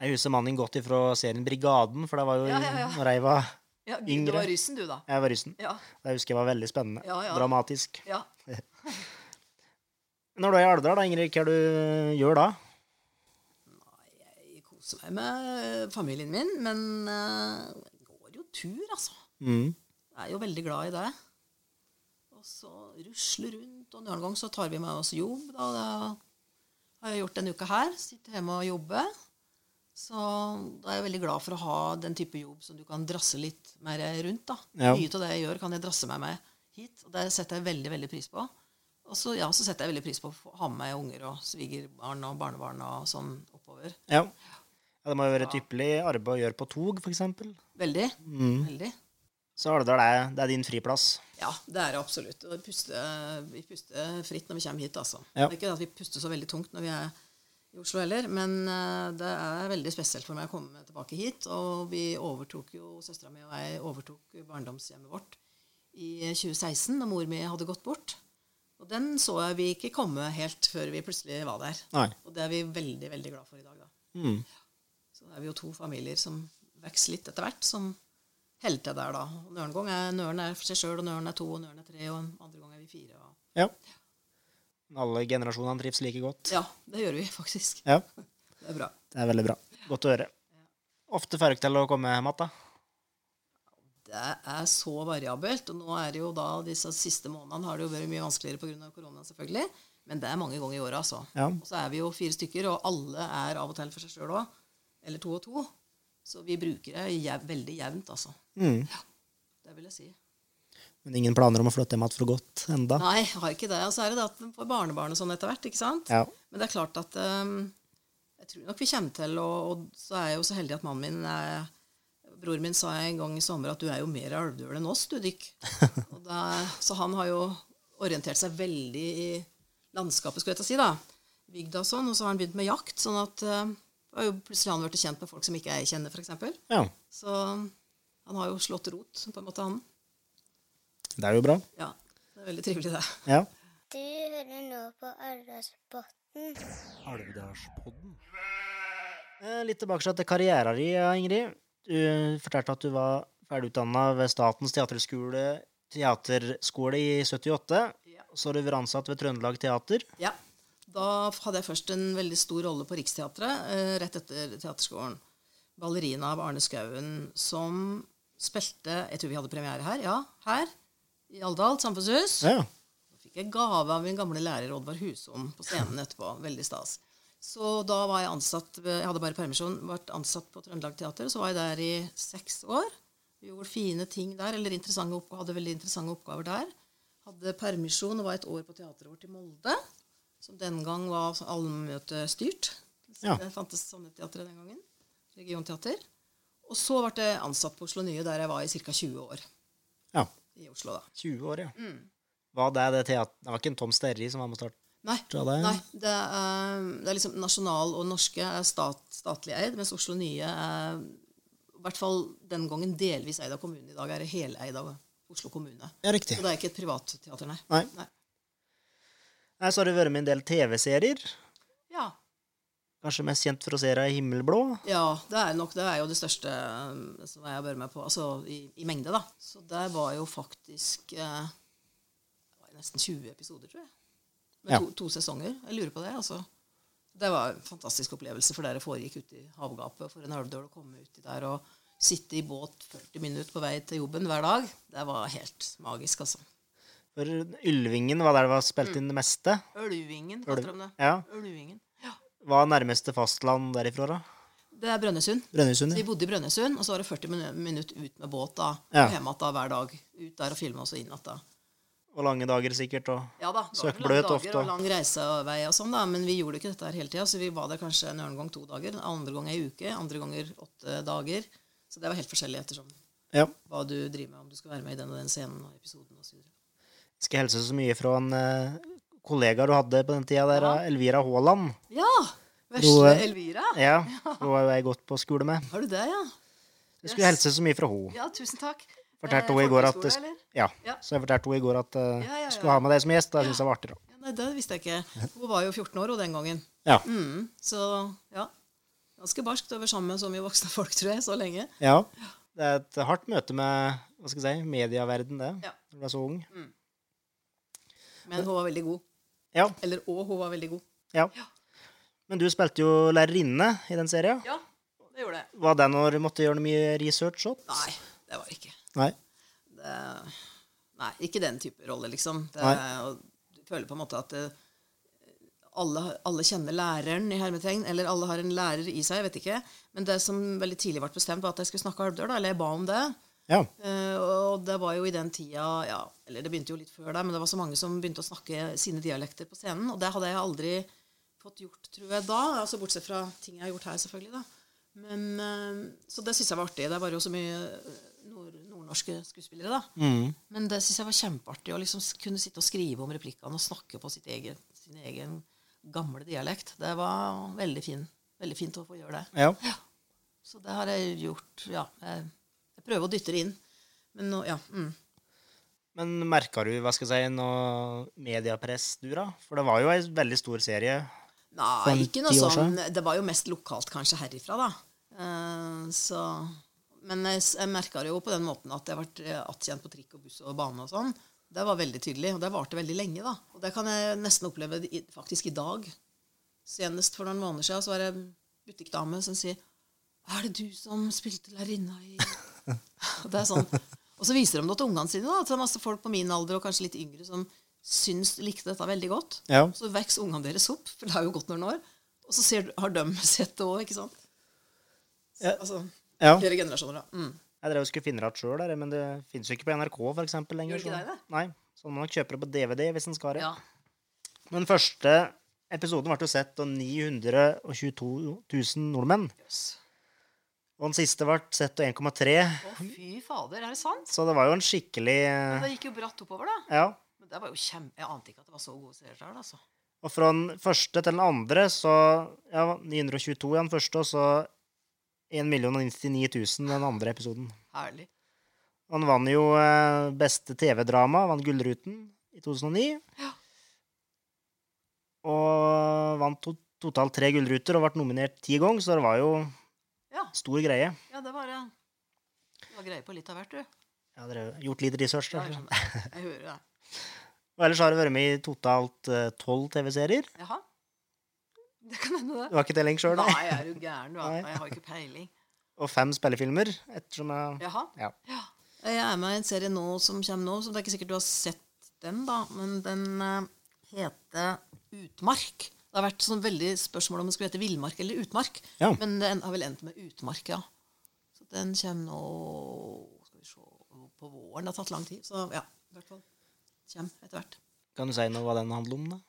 [0.02, 3.22] Jeg husker mannen godt ifra serien Brigaden, for det var jo Ja, ja, når jeg
[3.24, 3.46] var,
[3.88, 4.34] Ja, du, Yngre.
[4.34, 4.98] Du var russen, du, da.
[5.08, 5.56] jeg var russen.
[5.62, 5.76] Ja.
[6.04, 7.20] Det husker jeg var veldig spennende.
[7.38, 8.02] Dramatisk.
[8.10, 8.24] ja.
[10.36, 11.54] Når du er i Alvdal, da, Ingrid, hva du
[12.20, 12.48] gjør du da?
[13.72, 14.10] Nei,
[14.58, 17.72] Jeg koser meg med familien min, men uh,
[18.04, 19.16] går jo tur, altså.
[19.40, 19.70] Mm.
[20.16, 21.08] Jeg er jo veldig glad i det.
[22.36, 22.72] Og så
[23.04, 25.50] rusle rundt, og noen ganger så tar vi med oss jobb.
[25.52, 25.68] Da.
[25.76, 27.96] Det har jeg gjort denne uka her.
[28.00, 29.10] Sitter hjemme og jobber.
[29.96, 30.16] Så
[30.84, 33.40] da er jeg veldig glad for å ha den type jobb som du kan drasse
[33.40, 34.46] litt mer rundt.
[34.52, 34.58] da.
[34.76, 34.96] Ja.
[34.96, 37.06] Mye av det jeg gjør, kan jeg drasse meg med hit.
[37.08, 38.44] Og det setter jeg veldig, veldig pris på.
[39.06, 41.42] Og så, ja, så setter jeg veldig pris på å ha med meg unger og
[41.46, 43.94] svigerbarn og barnebarn og sånn oppover.
[44.12, 44.26] Ja.
[44.26, 44.62] ja.
[45.06, 47.22] Det må jo være et ypperlig arbeid å gjøre på tog, f.eks.
[47.78, 48.08] Veldig.
[48.26, 48.62] Mm.
[48.72, 48.90] Veldig.
[49.56, 51.20] Så Alvdal er, det er din friplass.
[51.40, 52.44] Ja, det er det absolutt.
[52.48, 55.22] Og vi puster, vi puster fritt når vi kommer hit, altså.
[55.34, 55.46] Ja.
[55.46, 57.08] Det er ikke at vi puster så veldig tungt når vi er
[57.76, 61.48] i Oslo heller, men eh, det er veldig spesielt for meg å komme tilbake hit.
[61.52, 65.40] Og vi overtok jo, søstera mi og jeg overtok barndomshjemmet vårt
[65.96, 68.18] i 2016, da mor mi hadde gått bort.
[68.84, 71.80] Og den så vi ikke komme helt før vi plutselig var der.
[71.96, 72.10] Nei.
[72.28, 73.88] Og det er vi veldig, veldig glad for i dag, da.
[74.20, 74.42] Mm.
[75.16, 76.42] Så er vi jo to familier som
[76.84, 77.94] vokser litt etter hvert, som
[78.66, 79.24] holder til der, da.
[79.56, 81.88] Noen ganger er Nøren er for seg sjøl, og Nøren er to, og Nøren er
[81.88, 83.22] tre, og andre ganger er vi fire.
[83.22, 83.32] Og...
[83.62, 83.70] Ja.
[85.06, 86.54] Alle generasjonene trives like godt.
[86.54, 87.84] Ja, det gjør vi faktisk.
[87.88, 88.02] Ja.
[88.66, 88.86] Det er bra.
[89.14, 89.54] Det er veldig bra.
[89.92, 90.26] Godt å høre.
[91.14, 92.54] Ofte får dere til å komme hjem igjen?
[94.06, 94.24] Det
[94.56, 95.70] er så variabelt.
[95.70, 98.62] Og nå er det jo da, disse siste månedene har det jo vært mye vanskeligere
[98.64, 98.90] pga.
[98.96, 99.68] korona, selvfølgelig.
[100.10, 101.24] Men det er mange ganger i året, altså.
[101.38, 101.48] Ja.
[101.50, 104.14] Og så er vi jo fire stykker, og alle er av og til for seg
[104.14, 104.58] sjøl òg.
[105.06, 105.66] Eller to og to.
[106.26, 108.32] Så vi bruker det jev veldig jevnt, altså.
[108.58, 108.80] Mm.
[109.66, 110.08] Det vil jeg si.
[111.06, 112.98] Men ingen planer om å flytte hjem igjen for godt enda?
[113.04, 113.82] Nei, jeg har ikke det.
[113.86, 116.10] Og så er det det at man får barnebarn og sånn etter hvert, ikke sant?
[116.10, 116.24] Ja.
[116.50, 117.52] Men det er klart at um,
[118.42, 120.88] jeg tror nok vi kommer til, og, og så er jeg jo så heldig at
[120.88, 121.72] mannen min er
[122.36, 125.06] Bror min sa en gang i sommer at du er jo mer alvdøl enn oss,
[125.08, 125.46] du, Dick.
[126.14, 127.40] Og da- så han har jo
[128.04, 129.30] orientert seg veldig i
[129.96, 130.90] landskapet, skulle jeg til å si, da.
[131.56, 132.10] Bygda og sånn.
[132.12, 132.98] Og så har han begynt med jakt.
[133.02, 133.72] sånn at uh,
[134.20, 136.32] har jo plutselig han blitt kjent med folk som ikke jeg kjenner, f.eks.
[136.72, 136.82] ja.
[137.12, 139.82] Så han har jo slått rot, på en måte, han.
[141.16, 141.60] Det er jo bra.
[141.80, 141.92] Ja.
[142.36, 143.04] Det er veldig trivelig, det.
[143.32, 143.44] Ja.
[143.94, 146.58] Du hører nå på Alvdalspodden.
[147.12, 148.16] Alvdalspodden.
[149.46, 151.54] Eh, litt tilbake til karrieren din, Ingrid.
[151.86, 155.46] Du fortalte at du var ferdigutdanna ved Statens teaterskole,
[155.94, 157.84] teaterskole i 78.
[158.10, 158.26] Ja.
[158.34, 160.04] Så har du vært ansatt ved Trøndelag Teater.
[160.20, 160.34] Ja.
[160.96, 161.08] Da
[161.44, 165.18] hadde jeg først en veldig stor rolle på Riksteatret eh, rett etter teaterskolen.
[165.82, 168.00] Ballerina av Arne Skauen, som
[168.40, 170.04] spilte Jeg tror vi hadde premiere her.
[170.06, 170.16] Ja,
[170.48, 170.72] her.
[171.36, 172.38] I Alvdal samfunnshus.
[172.48, 172.62] Ja.
[173.12, 176.38] Så fikk jeg gave av min gamle lærer Oddvar Husom på scenen etterpå.
[176.44, 176.98] Veldig stas.
[177.44, 181.28] Så da var jeg ansatt Jeg hadde bare permisjon, vært ansatt på Trøndelag Teater.
[181.30, 182.88] Så var jeg der i seks år.
[183.44, 186.72] Vi gjorde fine ting der, eller interessante oppgaver, hadde veldig interessante oppgaver der.
[187.28, 189.76] Hadde permisjon og var et år på teateret vårt i Molde,
[190.46, 192.72] som den gang var sånn allmøtestyrt.
[193.24, 193.38] Ja.
[193.42, 194.82] Det fantes Sandeteatret teatre den gangen.
[195.36, 196.02] Regionteater.
[196.70, 198.94] Og så ble jeg ansatt på Oslo Nye, der jeg var i ca.
[198.94, 199.46] 20 år.
[200.18, 200.28] ja.
[200.56, 201.04] I Oslo, da.
[201.20, 201.72] 20 år, ja.
[201.76, 201.98] Mm.
[202.56, 203.02] Var det det.
[203.10, 204.80] Det var ikke en Tom Sterri som var med å starte?
[205.06, 205.56] Nei, det.
[205.62, 210.16] Nei, det er, det er liksom Nasjonal og norske er stat, statlig eid, mens Oslo
[210.18, 213.92] Nye er i hvert fall den gangen delvis eid av kommunen.
[213.92, 214.94] I dag er det heleid av
[215.30, 215.92] Oslo kommune.
[216.02, 216.40] Ja, riktig.
[216.40, 217.60] Så det er ikke et privatteater, nei.
[217.76, 217.84] Nei.
[218.00, 218.08] nei.
[219.66, 221.22] Nei, så har du vært med i en del TV-serier.
[221.90, 222.12] Ja.
[223.02, 224.60] Kanskje mest kjent for å se deg i Himmelblå.
[224.86, 226.52] ja, det er nok det er jo det største
[226.92, 229.24] um, som jeg har vært med på, altså i, i mengde, da.
[229.42, 233.92] Så der var jo faktisk eh, det var nesten 20 episoder, tror jeg.
[234.66, 234.82] Med Ja.
[234.86, 235.54] to, to sesonger.
[235.66, 236.40] Jeg lurer på det, altså.
[237.16, 240.14] Det var en fantastisk opplevelse, for det foregikk ute i havgapet.
[240.14, 241.66] For en Alvdal å komme uti der og
[241.98, 244.70] sitte i båt 40 minutter på vei til jobben hver dag.
[244.94, 246.42] Det var helt magisk, altså.
[247.16, 247.26] For
[247.64, 248.98] Ylvingen var der det var spilt Mm.
[248.98, 249.54] inn det meste.
[249.80, 250.92] Ølvingen, Ølv- kaller de det.
[251.00, 251.14] Ja.
[251.34, 251.80] Ølvingen.
[252.04, 252.12] Ja.
[252.46, 254.22] Hva er nærmeste fastland derifra, da?
[254.76, 255.42] Det er Brønnøysund.
[255.54, 255.92] Brønnøysund?
[255.94, 258.56] Så vi bodde i Brønnøysund, og så var det 40 minu- minutter ut med båt
[258.56, 259.06] da, Ja.
[259.06, 260.00] og hjemme da hver dag.
[260.20, 261.42] Ut der og filme, og så inn igjen.
[262.18, 263.08] Og lange dager, sikkert.
[263.10, 263.24] Og...
[263.42, 264.56] Ja da, det var Søk lange dager ofte.
[264.56, 267.24] og lang reisevei og sånn, da, men vi gjorde ikke dette her hele tida.
[267.26, 270.54] Så vi var der kanskje en gang to dager, andre gang ei uke, andre ganger
[270.60, 271.44] åtte dager.
[271.90, 272.88] Så det var helt forskjellig ettersom
[273.34, 273.46] Ja.
[273.70, 275.74] hva du driver med, om du skal være med i den og den scenen og
[275.76, 276.38] episoden osv.
[277.26, 278.76] Skal hilse så mye fra en eh,
[279.26, 280.74] kollega du hadde på den tida, der, Ja.
[280.90, 281.72] Elvira Haaland.
[281.94, 282.10] Ja!
[282.76, 283.64] Vesle eh, Elvira.
[283.80, 284.00] Ja,
[284.42, 285.64] hun har jo jeg gått på skole med.
[285.72, 286.22] Har du det, ja?
[287.06, 288.14] Jeg skulle hilse så mye fra henne.
[288.18, 288.82] Ja, tusen takk.
[289.26, 290.06] Fortalte hun i går at
[290.54, 290.96] ja, Ja.
[291.02, 293.14] Så jeg fortalte henne i går at eh, Ja, jeg skulle ha med deg som
[293.14, 293.32] gjest.
[293.34, 293.94] Da syntes jeg var artig.
[293.96, 294.20] da.
[294.26, 295.28] Nei, det visste jeg ikke.
[295.38, 296.62] Hun var jo 14 år hun den gangen.
[296.90, 296.98] Ja.
[297.06, 297.82] Mm, så
[298.34, 298.48] ja.
[299.22, 301.68] Ganske barskt å være sammen med så mye voksne folk, tror jeg, så lenge.
[301.82, 302.00] ja.
[302.56, 305.50] Det er et hardt møte med hva skal jeg si, medieverden, det.
[305.92, 306.38] Når du er så ung.
[308.32, 309.02] Men hun var veldig god.
[309.56, 310.82] Ja, Eller og hun var veldig god.
[311.14, 311.30] ja.
[312.28, 314.40] Men du spilte jo lærerinne i den serien.
[314.48, 314.56] Ja,
[315.14, 315.46] det gjorde jeg.
[315.62, 317.44] Var det når du måtte gjøre noe mye research?
[317.52, 317.60] Opp?
[317.70, 317.92] Nei,
[318.32, 318.72] det var ikke.
[318.98, 319.10] Nei.
[319.78, 319.94] Det,
[321.04, 322.40] nei, ikke den type rolle, liksom.
[322.56, 322.72] Det,
[323.06, 323.20] og
[323.54, 324.42] du føler på en måte at det,
[325.84, 329.40] alle, alle kjenner læreren i hermetegn, eller alle har en lærer i seg, jeg vet
[329.44, 329.62] ikke.
[329.94, 332.60] Men det som veldig tidlig ble bestemt, var at jeg skulle snakke alvdøl, eller jeg
[332.64, 333.04] ba om det.
[333.52, 333.62] Ja.
[333.62, 337.12] Eh, og det var jo i den tida ja, Eller det begynte jo litt før
[337.12, 339.92] der, men det var så mange som begynte å snakke sine dialekter på scenen.
[339.94, 340.72] Og det hadde jeg aldri
[341.42, 342.42] fått gjort, tror jeg, da.
[342.64, 344.34] altså Bortsett fra ting jeg har gjort her, selvfølgelig.
[344.34, 344.44] da.
[345.06, 345.80] Men, eh,
[346.10, 346.90] så det syns jeg var artig.
[346.90, 349.82] Det var jo så mye eh, nord, nordnorske skuespillere, da.
[350.02, 350.32] Mm.
[350.56, 353.62] Men det syns jeg var kjempeartig å liksom kunne sitte og skrive om replikkene og
[353.62, 355.42] snakke på sitt eget, sin egen
[355.94, 356.74] gamle dialekt.
[356.82, 358.08] Det var veldig, fin,
[358.42, 359.26] veldig fint å få gjøre det.
[359.70, 359.76] ja.
[360.46, 361.88] Så det har jeg gjort, ja.
[362.06, 362.26] Jeg,
[362.86, 363.52] jeg prøver å dytte det inn.
[364.16, 364.60] Men nå, ja.
[364.70, 364.92] Mm.
[365.98, 369.26] Men merka du hva skal jeg si, noe mediepress, du, da?
[369.48, 371.00] For det var jo ei veldig stor serie.
[371.56, 374.70] Nei, ikke noe sånn Det var jo mest lokalt kanskje herifra, da.
[375.16, 376.20] Uh, så
[377.08, 379.92] Men jeg, jeg merka det jo på den måten at jeg ble eh, attkjent på
[379.94, 381.14] trikk og buss og bane og sånn.
[381.56, 383.34] Det var veldig tydelig, og det varte veldig lenge, da.
[383.56, 385.86] Og det kan jeg nesten oppleve i, faktisk i dag.
[386.68, 388.26] Senest for noen måneder siden så var det
[388.66, 389.56] butikkdame som sier
[390.34, 392.18] Er det du som spilte lærerinna i
[392.74, 393.68] Og det er sånn.
[394.16, 395.28] Og så viser de det til ungene sine.
[395.28, 397.44] da, at det er masse folk på min alder og kanskje litt yngre som
[397.86, 399.42] syns likte dette veldig godt.
[399.52, 399.68] Ja.
[399.76, 401.82] Så vokser ungene deres opp, for det har jo gått noen år.
[402.26, 403.04] Og så ser, har de
[403.36, 404.16] sett det òg, ikke sant?
[405.36, 405.52] Så.
[405.52, 405.82] Altså,
[406.24, 406.38] ja.
[406.40, 407.20] flere generasjoner, da.
[407.20, 407.34] Mm.
[407.66, 409.96] Jeg drev og skulle finne det igjen sjøl, men det fins jo ikke på NRK
[410.00, 410.78] for eksempel, lenger.
[410.78, 411.16] Gjør ikke det det?
[411.34, 411.46] Nei,
[411.78, 413.46] så man kjøper det på DVD hvis en skal det.
[413.46, 413.56] Ja.
[414.54, 415.16] Men første
[415.74, 418.12] episoden ble jo sett av 922
[418.54, 419.26] 000 nordmenn.
[419.46, 419.64] Jøss.
[420.76, 422.34] Og den siste ble sett til 1,3.
[422.44, 424.10] Å, fy fader, er det sant?
[424.12, 426.58] Så det var jo en skikkelig Men eh, Det gikk jo bratt oppover, da.
[426.82, 426.88] Ja.
[427.22, 427.96] Men det var jo kjempe...
[428.02, 429.62] Jeg ante ikke at det var så gode seertall, altså.
[430.06, 431.94] Og fra den første til den andre, så
[432.52, 434.26] Ja, 922 i den første, og så
[435.32, 437.48] 1 099 000 den andre episoden.
[437.76, 438.10] Herlig.
[438.94, 442.04] Han vant jo eh, beste TV-drama, vant Gullruten
[442.36, 443.00] i 2009.
[443.24, 443.32] Ja.
[445.26, 449.30] Og vant to totalt tre gullruter og ble nominert ti ganger, så det var jo
[450.36, 450.92] stor greie.
[451.14, 451.64] ja det var det.
[452.76, 453.82] Var greie på litt av hvert, du.
[454.16, 455.34] Ja, dere har gjort litt research.
[455.36, 455.66] Ja, jeg.
[456.14, 456.56] Jeg hører det.
[457.56, 460.28] Og ellers har du vært med i totalt tolv TV-serier.
[460.42, 460.60] Jaha.
[461.86, 462.48] Det kan hende, det.
[462.50, 463.44] Du har ikke telling sjøl, Nei, nei?
[463.46, 464.20] jeg er jo gæren, du.
[464.24, 464.38] har.
[464.42, 465.28] Jeg har ikke peiling.
[465.76, 467.84] Og fem spillefilmer, ettersom jeg Jaha.
[468.00, 468.12] Ja.
[468.86, 471.12] Jeg er med i en serie nå som kommer nå, så det er ikke sikkert
[471.12, 472.42] du har sett den, da.
[472.56, 473.48] Men den uh,
[473.92, 474.60] heter
[474.96, 475.70] Utmark.
[475.96, 478.58] Det har vært sånn veldig spørsmål om det skulle hete Villmark eller Utmark.
[478.82, 478.90] Ja.
[479.00, 480.58] Men den har vel endt med Utmark, ja.
[481.32, 482.18] Så den kommer nå
[483.30, 483.62] Skal vi se
[484.20, 484.66] På våren.
[484.66, 485.22] Det har tatt lang tid.
[485.24, 486.20] Så ja, i hvert fall.
[486.92, 487.56] Kommer etter hvert.
[487.96, 489.22] Kan du si noe hva den handler om, da?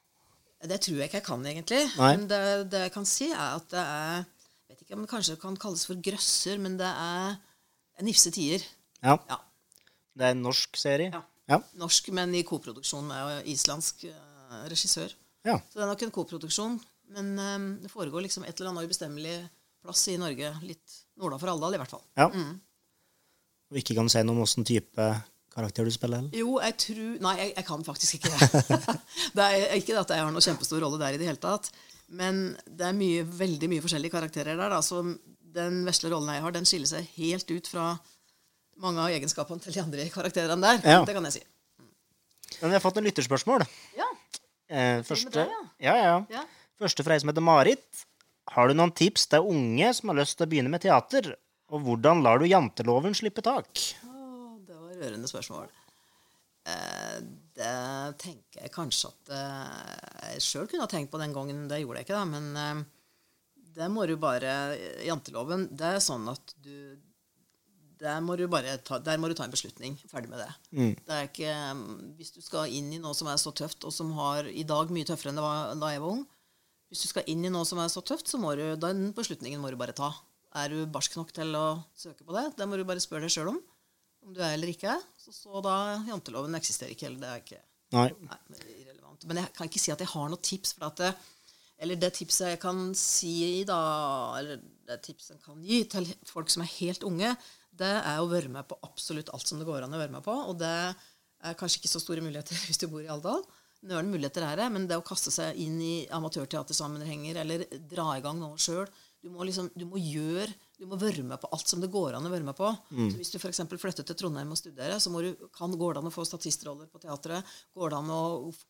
[0.67, 1.79] Det tror jeg ikke jeg kan, egentlig.
[2.01, 2.09] Nei.
[2.17, 2.41] Men det,
[2.73, 4.25] det jeg kan si, er at det er
[4.67, 7.37] jeg vet ikke om det kanskje kan kalles for grøsser, men det er
[8.03, 8.65] nifse tider.
[8.99, 9.15] Ja.
[9.31, 9.39] Ja.
[10.19, 11.13] Det er en norsk serie?
[11.15, 11.23] Ja.
[11.47, 11.61] Ja.
[11.79, 15.15] Norsk, men i koproduksjon med islandsk eh, regissør.
[15.47, 15.61] Ja.
[15.71, 16.77] Så det er nok en koproduksjon.
[17.15, 19.37] Men um, det foregår liksom et eller annet ubestemmelig
[19.85, 20.51] plass i Norge.
[20.67, 22.07] Litt nordafor Alvdal, i hvert fall.
[22.19, 22.31] ja.
[22.33, 22.57] Mm.
[23.67, 25.05] Og ikke kan du si noe om åssen type
[25.51, 26.21] karakter du spiller?
[26.23, 26.35] Eller?
[26.39, 28.77] Jo, jeg tror Nei, jeg, jeg kan faktisk ikke det.
[29.37, 31.73] det er ikke at jeg har noen kjempestor rolle der i det hele tatt.
[32.07, 34.71] Men det er mye, veldig mye forskjellige karakterer der.
[34.71, 34.79] Da.
[34.87, 35.03] Så
[35.57, 37.89] den vesle rollen jeg har, den skiller seg helt ut fra
[38.83, 40.83] mange av egenskapene til de andre karakterene der.
[40.85, 41.03] Ja.
[41.09, 41.45] Det kan jeg si.
[42.61, 43.67] Men vi har fått en lytterspørsmål.
[43.99, 44.06] Ja.
[44.67, 45.53] Eh, første, deg,
[45.83, 46.15] ja, ja.
[46.33, 46.43] Ja.
[46.81, 48.05] første fra ei som heter Marit.
[48.55, 51.33] Har du noen tips til unge som har lyst til å begynne med teater?
[51.75, 53.71] Og hvordan lar du janteloven slippe tak?
[54.07, 55.71] Oh, det var rørende spørsmål.
[56.67, 57.17] Eh,
[57.57, 57.73] det
[58.23, 61.67] tenker jeg kanskje at eh, jeg sjøl kunne ha tenkt på den gangen.
[61.71, 62.27] Det gjorde jeg ikke, da.
[62.31, 62.85] Men eh,
[63.77, 64.55] det må du bare
[65.07, 66.97] Janteloven, det er sånn at du
[68.01, 69.97] der må, du bare ta, der må du ta en beslutning.
[70.11, 70.49] Ferdig med det.
[70.77, 70.95] Mm.
[71.07, 71.53] det er ikke,
[72.19, 74.93] hvis du skal inn i noe som er så tøft, og som har i dag
[74.93, 76.25] mye tøffere enn det var da jeg var ung
[76.93, 79.63] Hvis du skal inn i noe som er så tøft, så må du, den beslutningen
[79.63, 80.13] må du bare ta.
[80.57, 81.65] Er du barsk nok til å
[81.99, 82.45] søke på det?
[82.57, 83.59] Det må du bare spørre deg sjøl om.
[84.27, 84.95] Om du er eller ikke.
[85.21, 85.75] Så, så da
[86.07, 87.23] Janteloven eksisterer ikke heller.
[87.23, 88.09] Det er ikke Nei.
[88.27, 89.27] nei, irrelevant.
[89.31, 90.73] Men jeg kan ikke si at jeg har noe tips.
[90.79, 91.11] For at det,
[91.83, 93.79] eller det tipset jeg kan si da,
[94.41, 97.35] eller det tipset jeg kan gi til folk som er helt unge,
[97.81, 100.25] det er å være med på absolutt alt som det går an å være med
[100.25, 100.35] på.
[100.51, 103.45] Og det er kanskje ikke så store muligheter hvis du bor i Alvdal.
[103.87, 108.25] Nå muligheter er det, men det å kaste seg inn i amatørteatersammenhenger eller dra i
[108.25, 108.89] gang noe sjøl
[109.27, 112.19] du må, liksom, du må gjøre, du må være med på alt som det går
[112.19, 112.69] an å være med på.
[112.93, 113.63] Så Hvis du f.eks.
[113.81, 116.91] flytter til Trondheim og studerer, så må du, kan, går det an å få statistroller
[116.93, 117.49] på teatret.
[117.77, 118.21] Går det an å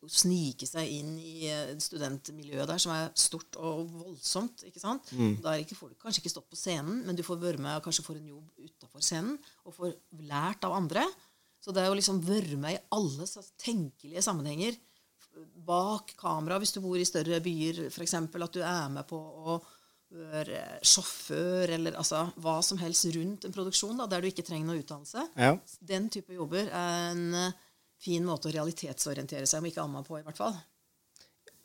[0.07, 4.63] snike seg inn i eh, studentmiljøet der, som er stort og voldsomt.
[4.69, 5.11] ikke sant?
[5.43, 7.79] Da er ikke, får du kanskje ikke stått på scenen, men du får være med
[7.81, 9.35] og kanskje får en jobb utafor scenen,
[9.67, 9.95] og får
[10.31, 11.03] lært av andre.
[11.59, 13.27] Så det er å liksom være med i alle
[13.59, 14.77] tenkelige sammenhenger
[15.67, 18.15] bak kamera, hvis du bor i større byer, f.eks.
[18.17, 19.57] At du er med på å
[20.07, 24.81] sjåfør, eller altså hva som helst rundt en produksjon, da, der du ikke trenger noe
[24.81, 25.25] utdannelse.
[25.35, 25.57] Ja.
[25.83, 27.57] Den type jobber er en eh,
[28.01, 30.55] fin måte å realitetsorientere seg, om ikke annet på, i hvert fall.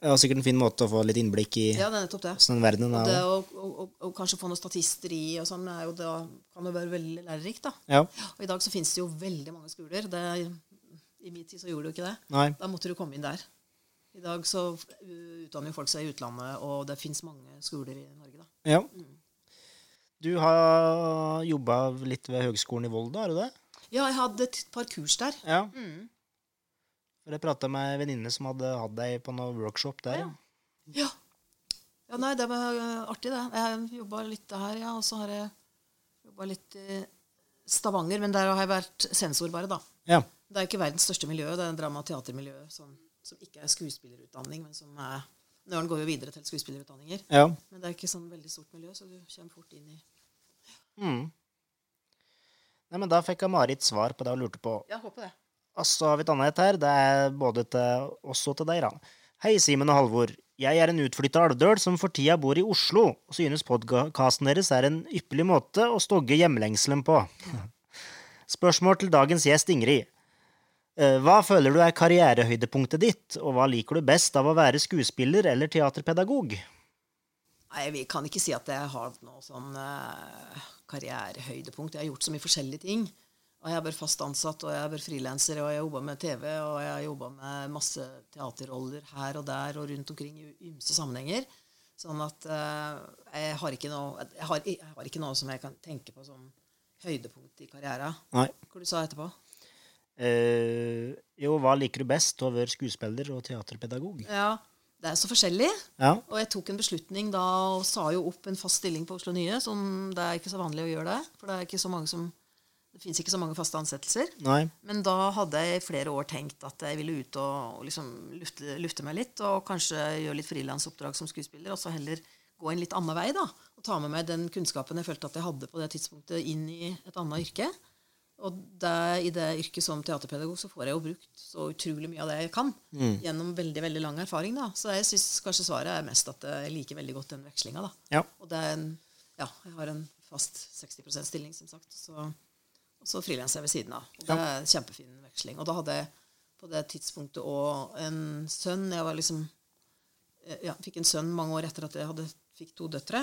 [0.03, 2.25] Det var sikkert en fin måte å få litt innblikk i Ja, det er nettopp
[2.25, 2.35] det.
[2.35, 3.27] Og det er.
[3.31, 6.17] Og, og, og, å kanskje få noen statister i og sånn, er jo da,
[6.51, 7.69] kan jo være veldig lærerikt.
[7.69, 7.73] da.
[7.87, 8.01] Ja.
[8.33, 10.11] Og i dag så finnes det jo veldig mange skoler.
[10.11, 10.25] Det,
[11.23, 12.17] I min tid så gjorde det jo ikke det.
[12.35, 12.49] Nei.
[12.59, 13.47] Da måtte du komme inn der.
[14.19, 18.09] I dag så utdanner jo folk seg i utlandet, og det fins mange skoler i
[18.19, 18.32] Norge.
[18.69, 18.83] Ja.
[20.23, 23.49] Du har jobba litt ved Høgskolen i Volda, er du det?
[23.93, 25.37] Ja, jeg hadde et par kurs der.
[25.45, 25.65] Ja.
[25.75, 26.07] Mm.
[27.27, 30.23] Jeg prata med ei venninne som hadde hatt deg på noe workshop der.
[30.23, 30.31] Ja.
[31.03, 31.09] Ja.
[32.11, 33.43] ja, nei, det var uh, artig, det.
[33.55, 34.95] Jeg jobba litt der, ja.
[34.99, 35.51] Og så har jeg
[36.31, 37.03] jobba litt i
[37.73, 39.79] Stavanger, men der har jeg vært sensor bare, da.
[40.11, 40.23] Ja.
[40.23, 42.91] Det er ikke verdens største miljø, det er drama- og teatermiljø som,
[43.25, 45.23] som ikke er skuespillerutdanning, men som er
[45.71, 47.23] Nøren går jo videre til skuespillerutdanninger.
[47.31, 47.47] ja.
[47.71, 50.01] Men det er ikke sånn veldig stort miljø, så du kommer fort inn i
[51.01, 51.31] Mm.
[52.93, 54.75] Nei, men da fikk jeg Marit svar på det hun lurte på.
[54.91, 55.31] Ja, håper det.
[55.81, 56.77] Og så har vi et annet her.
[56.77, 58.91] Det er både til oss og til deg, da.
[59.43, 60.35] Hei, Simen og Halvor.
[60.61, 64.69] Jeg er en utflytta alvdøl som for tida bor i Oslo, og synes podkasten deres
[64.77, 67.23] er en ypperlig måte å stogge hjemlengselen på.
[68.57, 70.13] Spørsmål til dagens gjest, Ingrid.
[71.01, 74.81] Eh, Hva føler du er karrierehøydepunktet ditt, og hva liker du best av å være
[74.83, 76.53] skuespiller eller teaterpedagog?
[77.73, 81.97] Nei, Vi kan ikke si at jeg har noe sånn eh, karrierehøydepunkt.
[81.97, 83.07] Jeg har gjort så mye forskjellige ting.
[83.63, 86.01] Og jeg har vært fast ansatt, og jeg har vært frilanser, og jeg har jobba
[86.03, 90.41] med TV, og jeg har jobba med masse teaterroller her og der og rundt omkring
[90.43, 91.47] i ymse sammenhenger.
[92.03, 92.97] Sånn at eh,
[93.39, 96.27] jeg, har ikke noe, jeg, har, jeg har ikke noe som jeg kan tenke på
[96.27, 96.51] som
[97.07, 98.19] høydepunkt i karrieren.
[98.35, 98.49] Nei.
[98.67, 99.31] Hva du sa etterpå?
[100.21, 104.23] Eh, jo, hva liker du best være skuespiller og teaterpedagog?
[104.29, 104.57] Ja,
[105.03, 105.71] det er så forskjellig.
[105.99, 106.15] Ja.
[106.31, 107.43] Og jeg tok en beslutning da
[107.79, 109.59] og sa jo opp en fast stilling på Oslo Nye.
[109.65, 111.33] Som det er ikke så vanlig å gjøre det.
[111.41, 112.29] For det er ikke så mange som
[112.93, 114.35] det fins ikke så mange faste ansettelser.
[114.45, 114.67] Nei.
[114.85, 118.11] Men da hadde jeg i flere år tenkt at jeg ville ut og, og liksom
[118.37, 119.41] lufte, lufte meg litt.
[119.49, 119.97] Og kanskje
[120.27, 122.21] gjøre litt frilansoppdrag som skuespiller, og så heller
[122.63, 123.31] gå en litt annen vei.
[123.35, 123.47] da,
[123.79, 126.69] Og ta med meg den kunnskapen jeg følte at jeg hadde på det tidspunktet, inn
[126.69, 127.71] i et annet yrke.
[128.43, 128.95] Og det,
[129.29, 132.39] i det yrket som teaterpedagog så får jeg jo brukt så utrolig mye av det
[132.41, 132.73] jeg kan.
[133.23, 134.57] Gjennom veldig veldig lang erfaring.
[134.59, 134.71] da.
[134.79, 137.85] Så jeg syns kanskje svaret er mest at jeg liker veldig godt den vekslinga.
[138.11, 138.25] Ja.
[138.43, 138.89] Og det er en,
[139.39, 141.87] ja, jeg har en fast 60 %-stilling, som sagt.
[141.95, 144.11] Så, og så frilanser jeg ved siden av.
[144.19, 145.63] Og det er en kjempefin veksling.
[145.63, 146.11] Og da hadde jeg
[146.63, 148.89] på det tidspunktet òg en sønn.
[148.91, 149.43] Jeg var liksom
[150.49, 152.27] eh, ja, fikk en sønn mange år etter at jeg hadde,
[152.59, 153.23] fikk to døtre.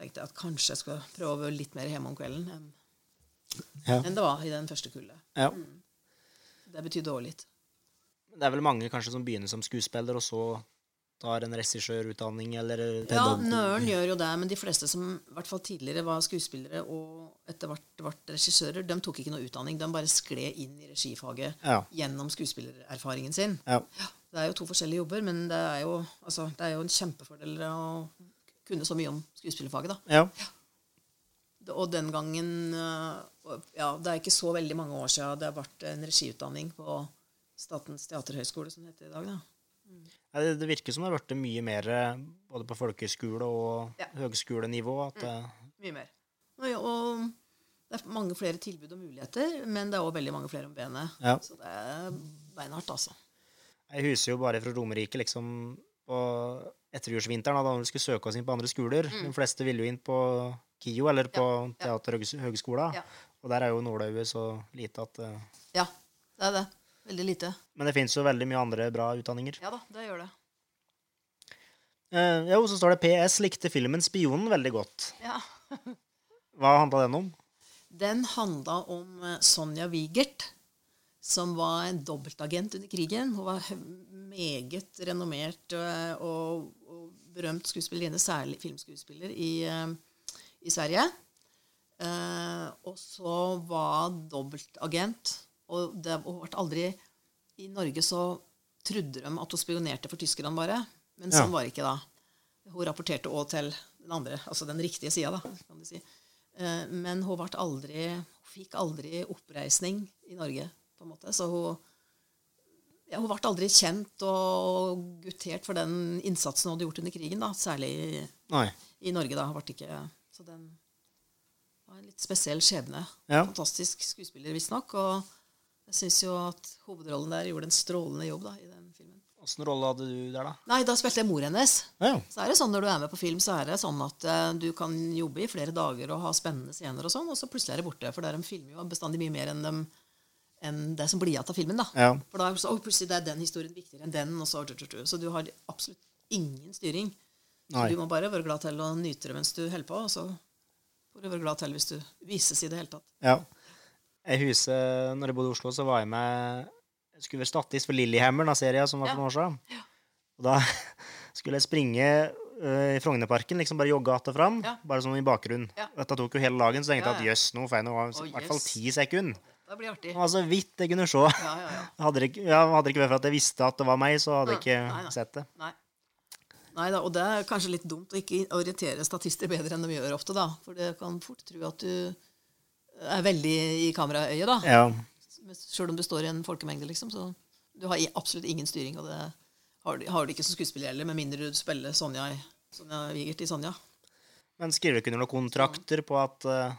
[0.00, 2.68] tenkte jeg at kanskje jeg skulle prøve litt mer hjemme om kvelden enn
[3.86, 4.00] Ja.
[4.04, 5.16] enn det var i den første kullet.
[5.36, 5.50] ja.
[6.70, 7.46] Det betydde òg litt.
[8.30, 10.42] Det er vel mange kanskje som begynner som skuespiller, og så
[11.20, 13.24] tar en regissørutdanning eller Ja.
[13.36, 17.34] Nøren gjør jo det, men de fleste som i hvert fall tidligere var skuespillere og
[17.50, 19.76] etter hvert ble regissører, de tok ikke noe utdanning.
[19.78, 21.82] De bare skled inn i regifaget Ja.
[21.92, 23.58] gjennom skuespillererfaringen sin.
[23.66, 23.80] Ja.
[24.30, 26.88] Det er jo to forskjellige jobber, men det er jo, altså, det er jo en
[26.88, 28.08] kjempefordel å
[28.64, 29.88] kunne så mye om skuespillerfaget.
[29.88, 29.98] da.
[30.08, 30.28] ja.
[31.68, 35.56] Og den gangen øh, Ja, det er ikke så veldig mange år siden det har
[35.56, 37.00] vært en regiutdanning på
[37.60, 39.26] Statens teaterhøgskole, som det heter i dag.
[39.26, 39.38] da.
[40.32, 43.92] Ja, Det, det virker som det har blitt mye mer eh, både på folkehøyskole og
[44.00, 44.06] Ja.
[44.22, 44.94] høgskolenivå.
[45.08, 45.44] At, eh,
[45.82, 46.08] Mye mer.
[46.60, 47.30] Og, ja, og
[47.90, 50.74] det er mange flere tilbud og muligheter, men det er òg veldig mange flere om
[50.74, 51.10] benet.
[51.20, 51.36] Ja.
[51.42, 52.10] Så det er
[52.56, 53.12] beinhardt, altså.
[53.92, 56.18] Jeg huser jo bare fra Romerike liksom, på
[56.94, 59.08] etterjordsvinteren da vi skulle søke oss inn på andre skoler.
[59.10, 60.16] De fleste ville jo inn på
[60.80, 61.44] KIO eller på.
[61.44, 61.98] Ja, ja.
[61.98, 62.98] Teaterhøgskolen.
[62.98, 63.04] Ja.
[63.40, 64.44] Og der er jo nåløyet så
[64.76, 65.32] lite at uh...
[65.76, 65.86] Ja,
[66.36, 66.66] det er det.
[67.10, 67.52] Veldig lite.
[67.78, 69.58] Men det fins jo veldig mye andre bra utdanninger.
[69.62, 70.28] Ja da, det gjør det.
[72.10, 75.12] Uh, jo, så står det PS likte filmen 'Spionen' veldig godt.
[75.24, 75.38] Ja.
[76.60, 77.28] Hva handla den om?
[77.90, 80.44] Den handla om eh, Sonja Wigert,
[81.22, 83.32] som var en dobbeltagent under krigen.
[83.34, 83.64] Hun var
[84.30, 85.74] meget renommert
[86.20, 89.92] og og, berømt skuespillerinne, særlig filmskuespiller, i, eh,
[90.62, 91.04] i Sverige.
[92.00, 93.34] Eh, og så
[93.68, 95.34] var dobbeltagent.
[95.70, 96.86] Og det ble aldri
[97.60, 98.22] I Norge så
[98.86, 100.78] trodde de at hun spionerte for tyskerne bare,
[101.20, 101.42] men Ja.
[101.42, 101.98] sånn var det ikke da.
[102.72, 103.68] Hun rapporterte òg til
[104.00, 106.00] den andre, altså den riktige sida, da, kan du si.
[106.56, 111.28] Eh, Men hun, aldri, hun fikk aldri oppreisning i Norge, på en måte.
[111.36, 111.76] Så hun,
[113.10, 117.40] ja, hun ble aldri kjent og guttert for den innsatsen hun hadde gjort under krigen,
[117.40, 117.52] da.
[117.52, 118.70] Særlig i, Nei.
[119.02, 119.44] i Norge, da.
[119.44, 120.10] Hun ble ikke,
[120.40, 120.62] så den
[121.84, 123.02] var en litt spesiell skjebne.
[123.28, 123.42] Ja.
[123.44, 124.94] Fantastisk skuespiller, visstnok.
[124.96, 129.18] Og jeg syns jo at hovedrollen der gjorde en strålende jobb da, i den filmen.
[129.40, 130.54] Åssen rolle hadde du der, da?
[130.70, 131.74] Nei, da spilte jeg mor hennes.
[132.00, 132.14] Ja.
[132.32, 134.26] Så er det sånn Når du er med på film, så er det sånn at
[134.28, 137.48] uh, du kan jobbe i flere dager og ha spennende scener, og sånn, og så
[137.52, 138.12] plutselig er det borte.
[138.16, 139.86] For der de filmer jo bestandig mye mer enn, dem,
[140.64, 141.80] enn det som blir igjen av filmen.
[141.84, 141.88] da.
[141.96, 142.12] Ja.
[142.32, 144.36] For da er det så, «Oi, plutselig det er den historien viktigere enn den.
[144.40, 144.64] og Så,
[145.04, 147.12] så du har absolutt ingen styring.
[147.70, 150.24] Du må bare være glad til å nyte det mens du holder på, og så
[151.14, 151.96] får du være glad til hvis du
[152.26, 153.04] vises i det hele tatt.
[153.22, 153.38] ja.
[154.28, 156.66] Jeg husker, når jeg bodde i Oslo, så var jeg med
[157.16, 159.54] Jeg skulle være statist for Lillehammer, den serien som var for noen år siden.
[159.72, 159.80] Ja.
[160.38, 160.56] Og da
[161.38, 164.74] skulle jeg springe uh, i Frognerparken, liksom bare jogge att og fram, Ja.
[164.84, 165.70] bare sånn i bakgrunnen.
[165.76, 165.88] Ja.
[165.96, 168.26] Dette tok jo hele dagen, så tenkte jeg at jøss, nå får jeg noe, Å,
[168.28, 169.40] i hvert fall ti sekunder.
[169.70, 170.12] Det blir artig.
[170.12, 171.18] Det var så vidt jeg kunne se.
[171.40, 171.82] Ja, ja.
[172.04, 174.16] Hadde det ja, hadde det ikke vært for at jeg visste at det var meg,
[174.20, 175.12] så hadde jeg ikke Nei, nei.
[175.16, 175.44] sett det.
[175.64, 175.72] Nei.
[176.80, 179.98] Nei da, og det er kanskje litt dumt å ikke orientere statister bedre enn de
[179.98, 180.46] gjør ofte, da.
[180.64, 181.92] For det kan fort tro at du
[183.00, 184.58] er veldig i kameraøyet, da.
[184.64, 185.54] Ja.
[185.56, 187.12] Sjøl om du står i en folkemengde, liksom.
[187.12, 187.30] Så
[187.76, 189.20] du har absolutt ingen styring, og det
[189.84, 192.28] har du, har du ikke som skuespiller heller, med mindre du spiller Sonja,
[192.74, 193.72] Sonja Wigert i Sonja.
[194.60, 196.74] Men skriver du ikke noen kontrakter på at uh,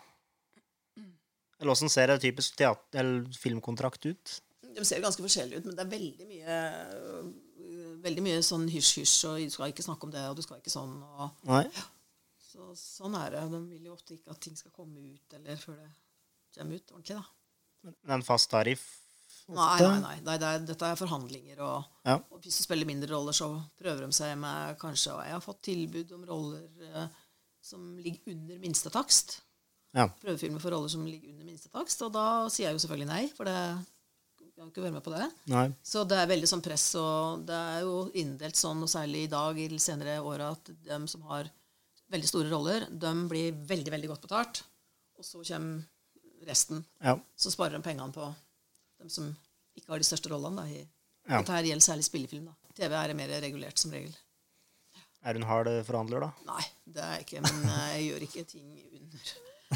[1.58, 4.36] Eller åssen ser det typisk teater- eller filmkontrakt ut?
[4.72, 6.60] De ser ganske forskjellige ut, men det er veldig mye
[8.02, 10.74] Veldig mye sånn hysj-hysj, og du skal ikke snakke om det, og du skal ikke
[10.74, 10.96] sånn.
[11.04, 11.44] og.
[12.52, 13.44] Så, sånn er det.
[13.52, 15.92] De vil jo ofte ikke at ting skal komme ut eller før det
[16.58, 17.16] kommer ut ordentlig.
[17.22, 17.24] da.
[17.86, 18.84] Men en fast tariff?
[19.52, 20.18] Nei, nei, nei.
[20.26, 21.62] nei det er, dette er forhandlinger.
[21.66, 22.18] Og, Ja.
[22.30, 23.48] og hvis du spiller mindre roller, så
[23.80, 27.08] prøver de seg med kanskje Og jeg har fått tilbud om roller eh,
[27.62, 29.40] som ligger under minstetakst.
[29.96, 30.08] Ja.
[30.22, 32.02] Prøvefilmer for roller som ligger under minstetakst.
[32.06, 33.58] Og da sier jeg jo selvfølgelig nei, for det
[34.56, 35.28] jeg har ikke vært med på det.
[35.52, 35.66] Nei.
[35.86, 39.32] Så det er veldig sånn press, og det er jo inndelt sånn, og særlig i
[39.32, 41.50] dag i de senere åra, at de som har
[42.12, 44.64] veldig store roller, de blir veldig, veldig godt betalt.
[45.18, 46.84] Og så kommer resten.
[47.04, 47.16] Ja.
[47.38, 48.28] Så sparer de pengene på
[49.02, 49.30] de som
[49.78, 50.64] ikke har de største rollene.
[50.64, 50.88] Da, i,
[51.30, 51.38] Ja.
[51.38, 52.46] Dette her gjelder særlig spillefilm.
[52.50, 52.56] da.
[52.76, 54.14] TV er mer regulert som regel.
[55.22, 56.32] Er hun hard forhandler, da?
[56.48, 57.42] Nei, det er jeg ikke.
[57.46, 59.34] Men eh, jeg gjør ikke ting under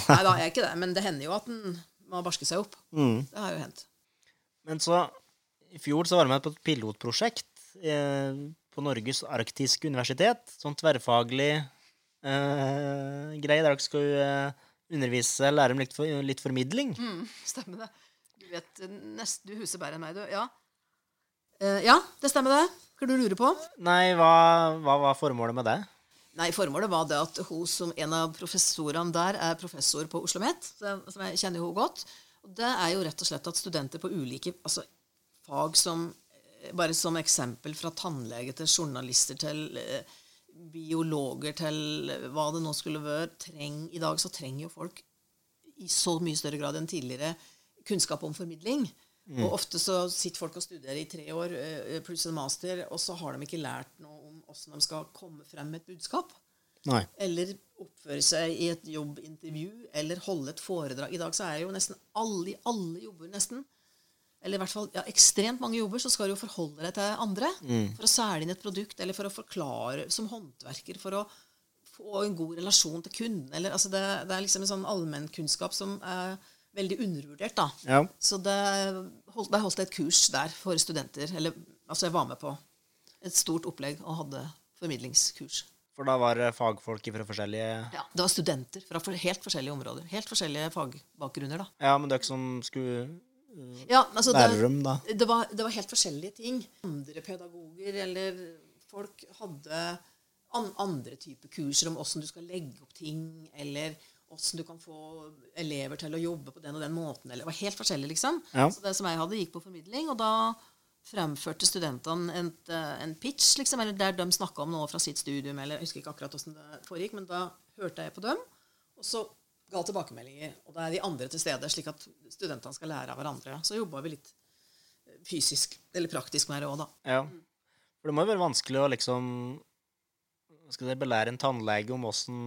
[0.09, 0.71] Nei da, jeg er ikke det.
[0.81, 1.77] Men det hender jo at en
[2.11, 2.73] må barske seg opp.
[2.95, 3.21] Mm.
[3.29, 3.85] Det har jo hendt.
[4.65, 5.05] Men så
[5.75, 8.37] I fjor så var jeg med på et pilotprosjekt eh,
[8.73, 10.43] på Norges arktiske universitet.
[10.59, 16.93] Sånn tverrfaglig eh, greie der dere skal eh, undervise, lære dem litt, for, litt formidling.
[16.97, 17.91] Mm, stemmer det.
[18.41, 18.85] Du vet
[19.17, 20.23] nesten Du huser bedre enn meg, du.
[20.31, 20.45] Ja.
[21.61, 22.63] Eh, ja, det stemmer det.
[22.95, 23.51] Hva du lurer på?
[23.83, 24.31] Nei, hva,
[24.83, 25.79] hva var formålet med det?
[26.35, 30.41] Nei, Formålet var det at hun som en av professorene der er professor på Oslo
[30.41, 30.67] OsloMet,
[31.07, 32.03] som jeg kjenner hun godt.
[32.45, 34.85] Og Det er jo rett og slett at studenter på ulike altså,
[35.47, 40.15] fag som eh, Bare som eksempel fra tannlege til journalister til eh,
[40.71, 45.01] biologer til eh, hva det nå skulle være treng, I dag så trenger jo folk
[45.75, 47.33] i så mye større grad enn tidligere
[47.85, 48.85] kunnskap om formidling.
[49.41, 51.51] Og ofte så sitter folk og studerer i tre år
[52.05, 55.43] pluss en master, og så har de ikke lært noe om hvordan de skal komme
[55.49, 56.31] frem med et budskap.
[56.89, 57.03] Nei.
[57.21, 61.13] Eller oppføre seg i et jobbintervju, eller holde et foredrag.
[61.13, 63.65] I dag så er jo nesten alle, i alle jobber nesten,
[64.45, 67.23] eller i hvert fall ja, ekstremt mange jobber, så skal du jo forholde deg til
[67.23, 67.49] andre.
[67.97, 71.23] For å selge inn et produkt, eller for å forklare som håndverker, for å
[71.95, 73.49] få en god relasjon til kunden.
[73.57, 76.37] Eller, altså det, det er liksom en sånn allmennkunnskap som er
[76.75, 77.55] veldig undervurdert.
[77.57, 77.69] da.
[77.87, 78.01] Ja.
[78.19, 78.55] Så det
[79.33, 81.31] holdt, det holdt et kurs der for studenter.
[81.39, 81.55] Eller,
[81.89, 82.53] altså jeg var med på
[83.25, 84.43] et stort opplegg og hadde
[84.77, 85.63] formidlingskurs.
[85.95, 90.03] For da var det fagfolk fra forskjellige Ja, Det var studenter fra helt forskjellige områder.
[90.11, 91.57] Helt forskjellige fagbakgrunner.
[91.63, 91.67] da.
[91.79, 93.07] Ja, men dere som skulle
[93.87, 94.97] Ja, altså lære dem, da?
[95.07, 96.59] det, var, det var helt forskjellige ting.
[96.83, 98.41] Andre pedagoger eller
[98.91, 99.97] folk hadde
[100.55, 103.95] an, andre typer kurser om åssen du skal legge opp ting, eller
[104.35, 107.31] åssen du kan få elever til å jobbe på den og den måten.
[107.31, 108.41] Eller, det var helt forskjellig, liksom.
[108.53, 108.67] Ja.
[108.71, 110.31] Så det som jeg hadde, gikk på formidling, og da
[111.05, 115.21] fremførte studentene en, eh, en pitch, liksom, eller der de snakka om noe fra sitt
[115.21, 117.49] studium, eller jeg husker ikke akkurat åssen det foregikk, men da
[117.81, 118.41] hørte jeg på dem,
[118.97, 119.25] og så
[119.71, 120.55] ga tilbakemeldinger.
[120.65, 123.59] Og da er de andre til stede, slik at studentene skal lære av hverandre.
[123.65, 124.31] Så jobba vi litt
[125.05, 126.89] eh, fysisk, eller praktisk med det òg, da.
[127.17, 127.21] Ja.
[128.01, 129.29] For det må jo være vanskelig å liksom
[130.75, 132.39] Skal dere belære en tannlege om åssen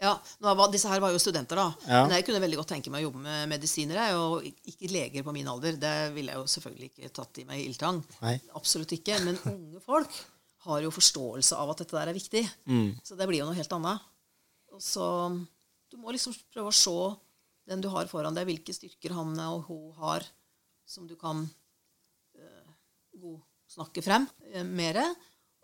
[0.00, 1.66] Ja, var, Disse her var jo studenter, da.
[1.84, 2.04] Ja.
[2.06, 4.00] Men jeg kunne veldig godt tenke meg å jobbe med medisiner.
[4.00, 5.76] jeg, Og ikke leger på min alder.
[5.80, 8.00] Det ville jeg jo selvfølgelig ikke tatt i meg i ildtang.
[8.22, 8.38] Nei.
[8.56, 9.18] Absolutt ikke.
[9.26, 10.16] Men unge folk
[10.64, 12.42] har jo forståelse av at dette der er viktig.
[12.64, 12.94] Mm.
[13.04, 14.08] Så det blir jo noe helt annet.
[14.72, 15.06] Og så
[15.92, 16.94] Du må liksom prøve å se
[17.70, 20.24] den du har foran deg, hvilke styrker han og hun har,
[20.88, 22.72] som du kan øh,
[23.20, 23.38] god
[23.70, 24.98] snakke frem øh, mer.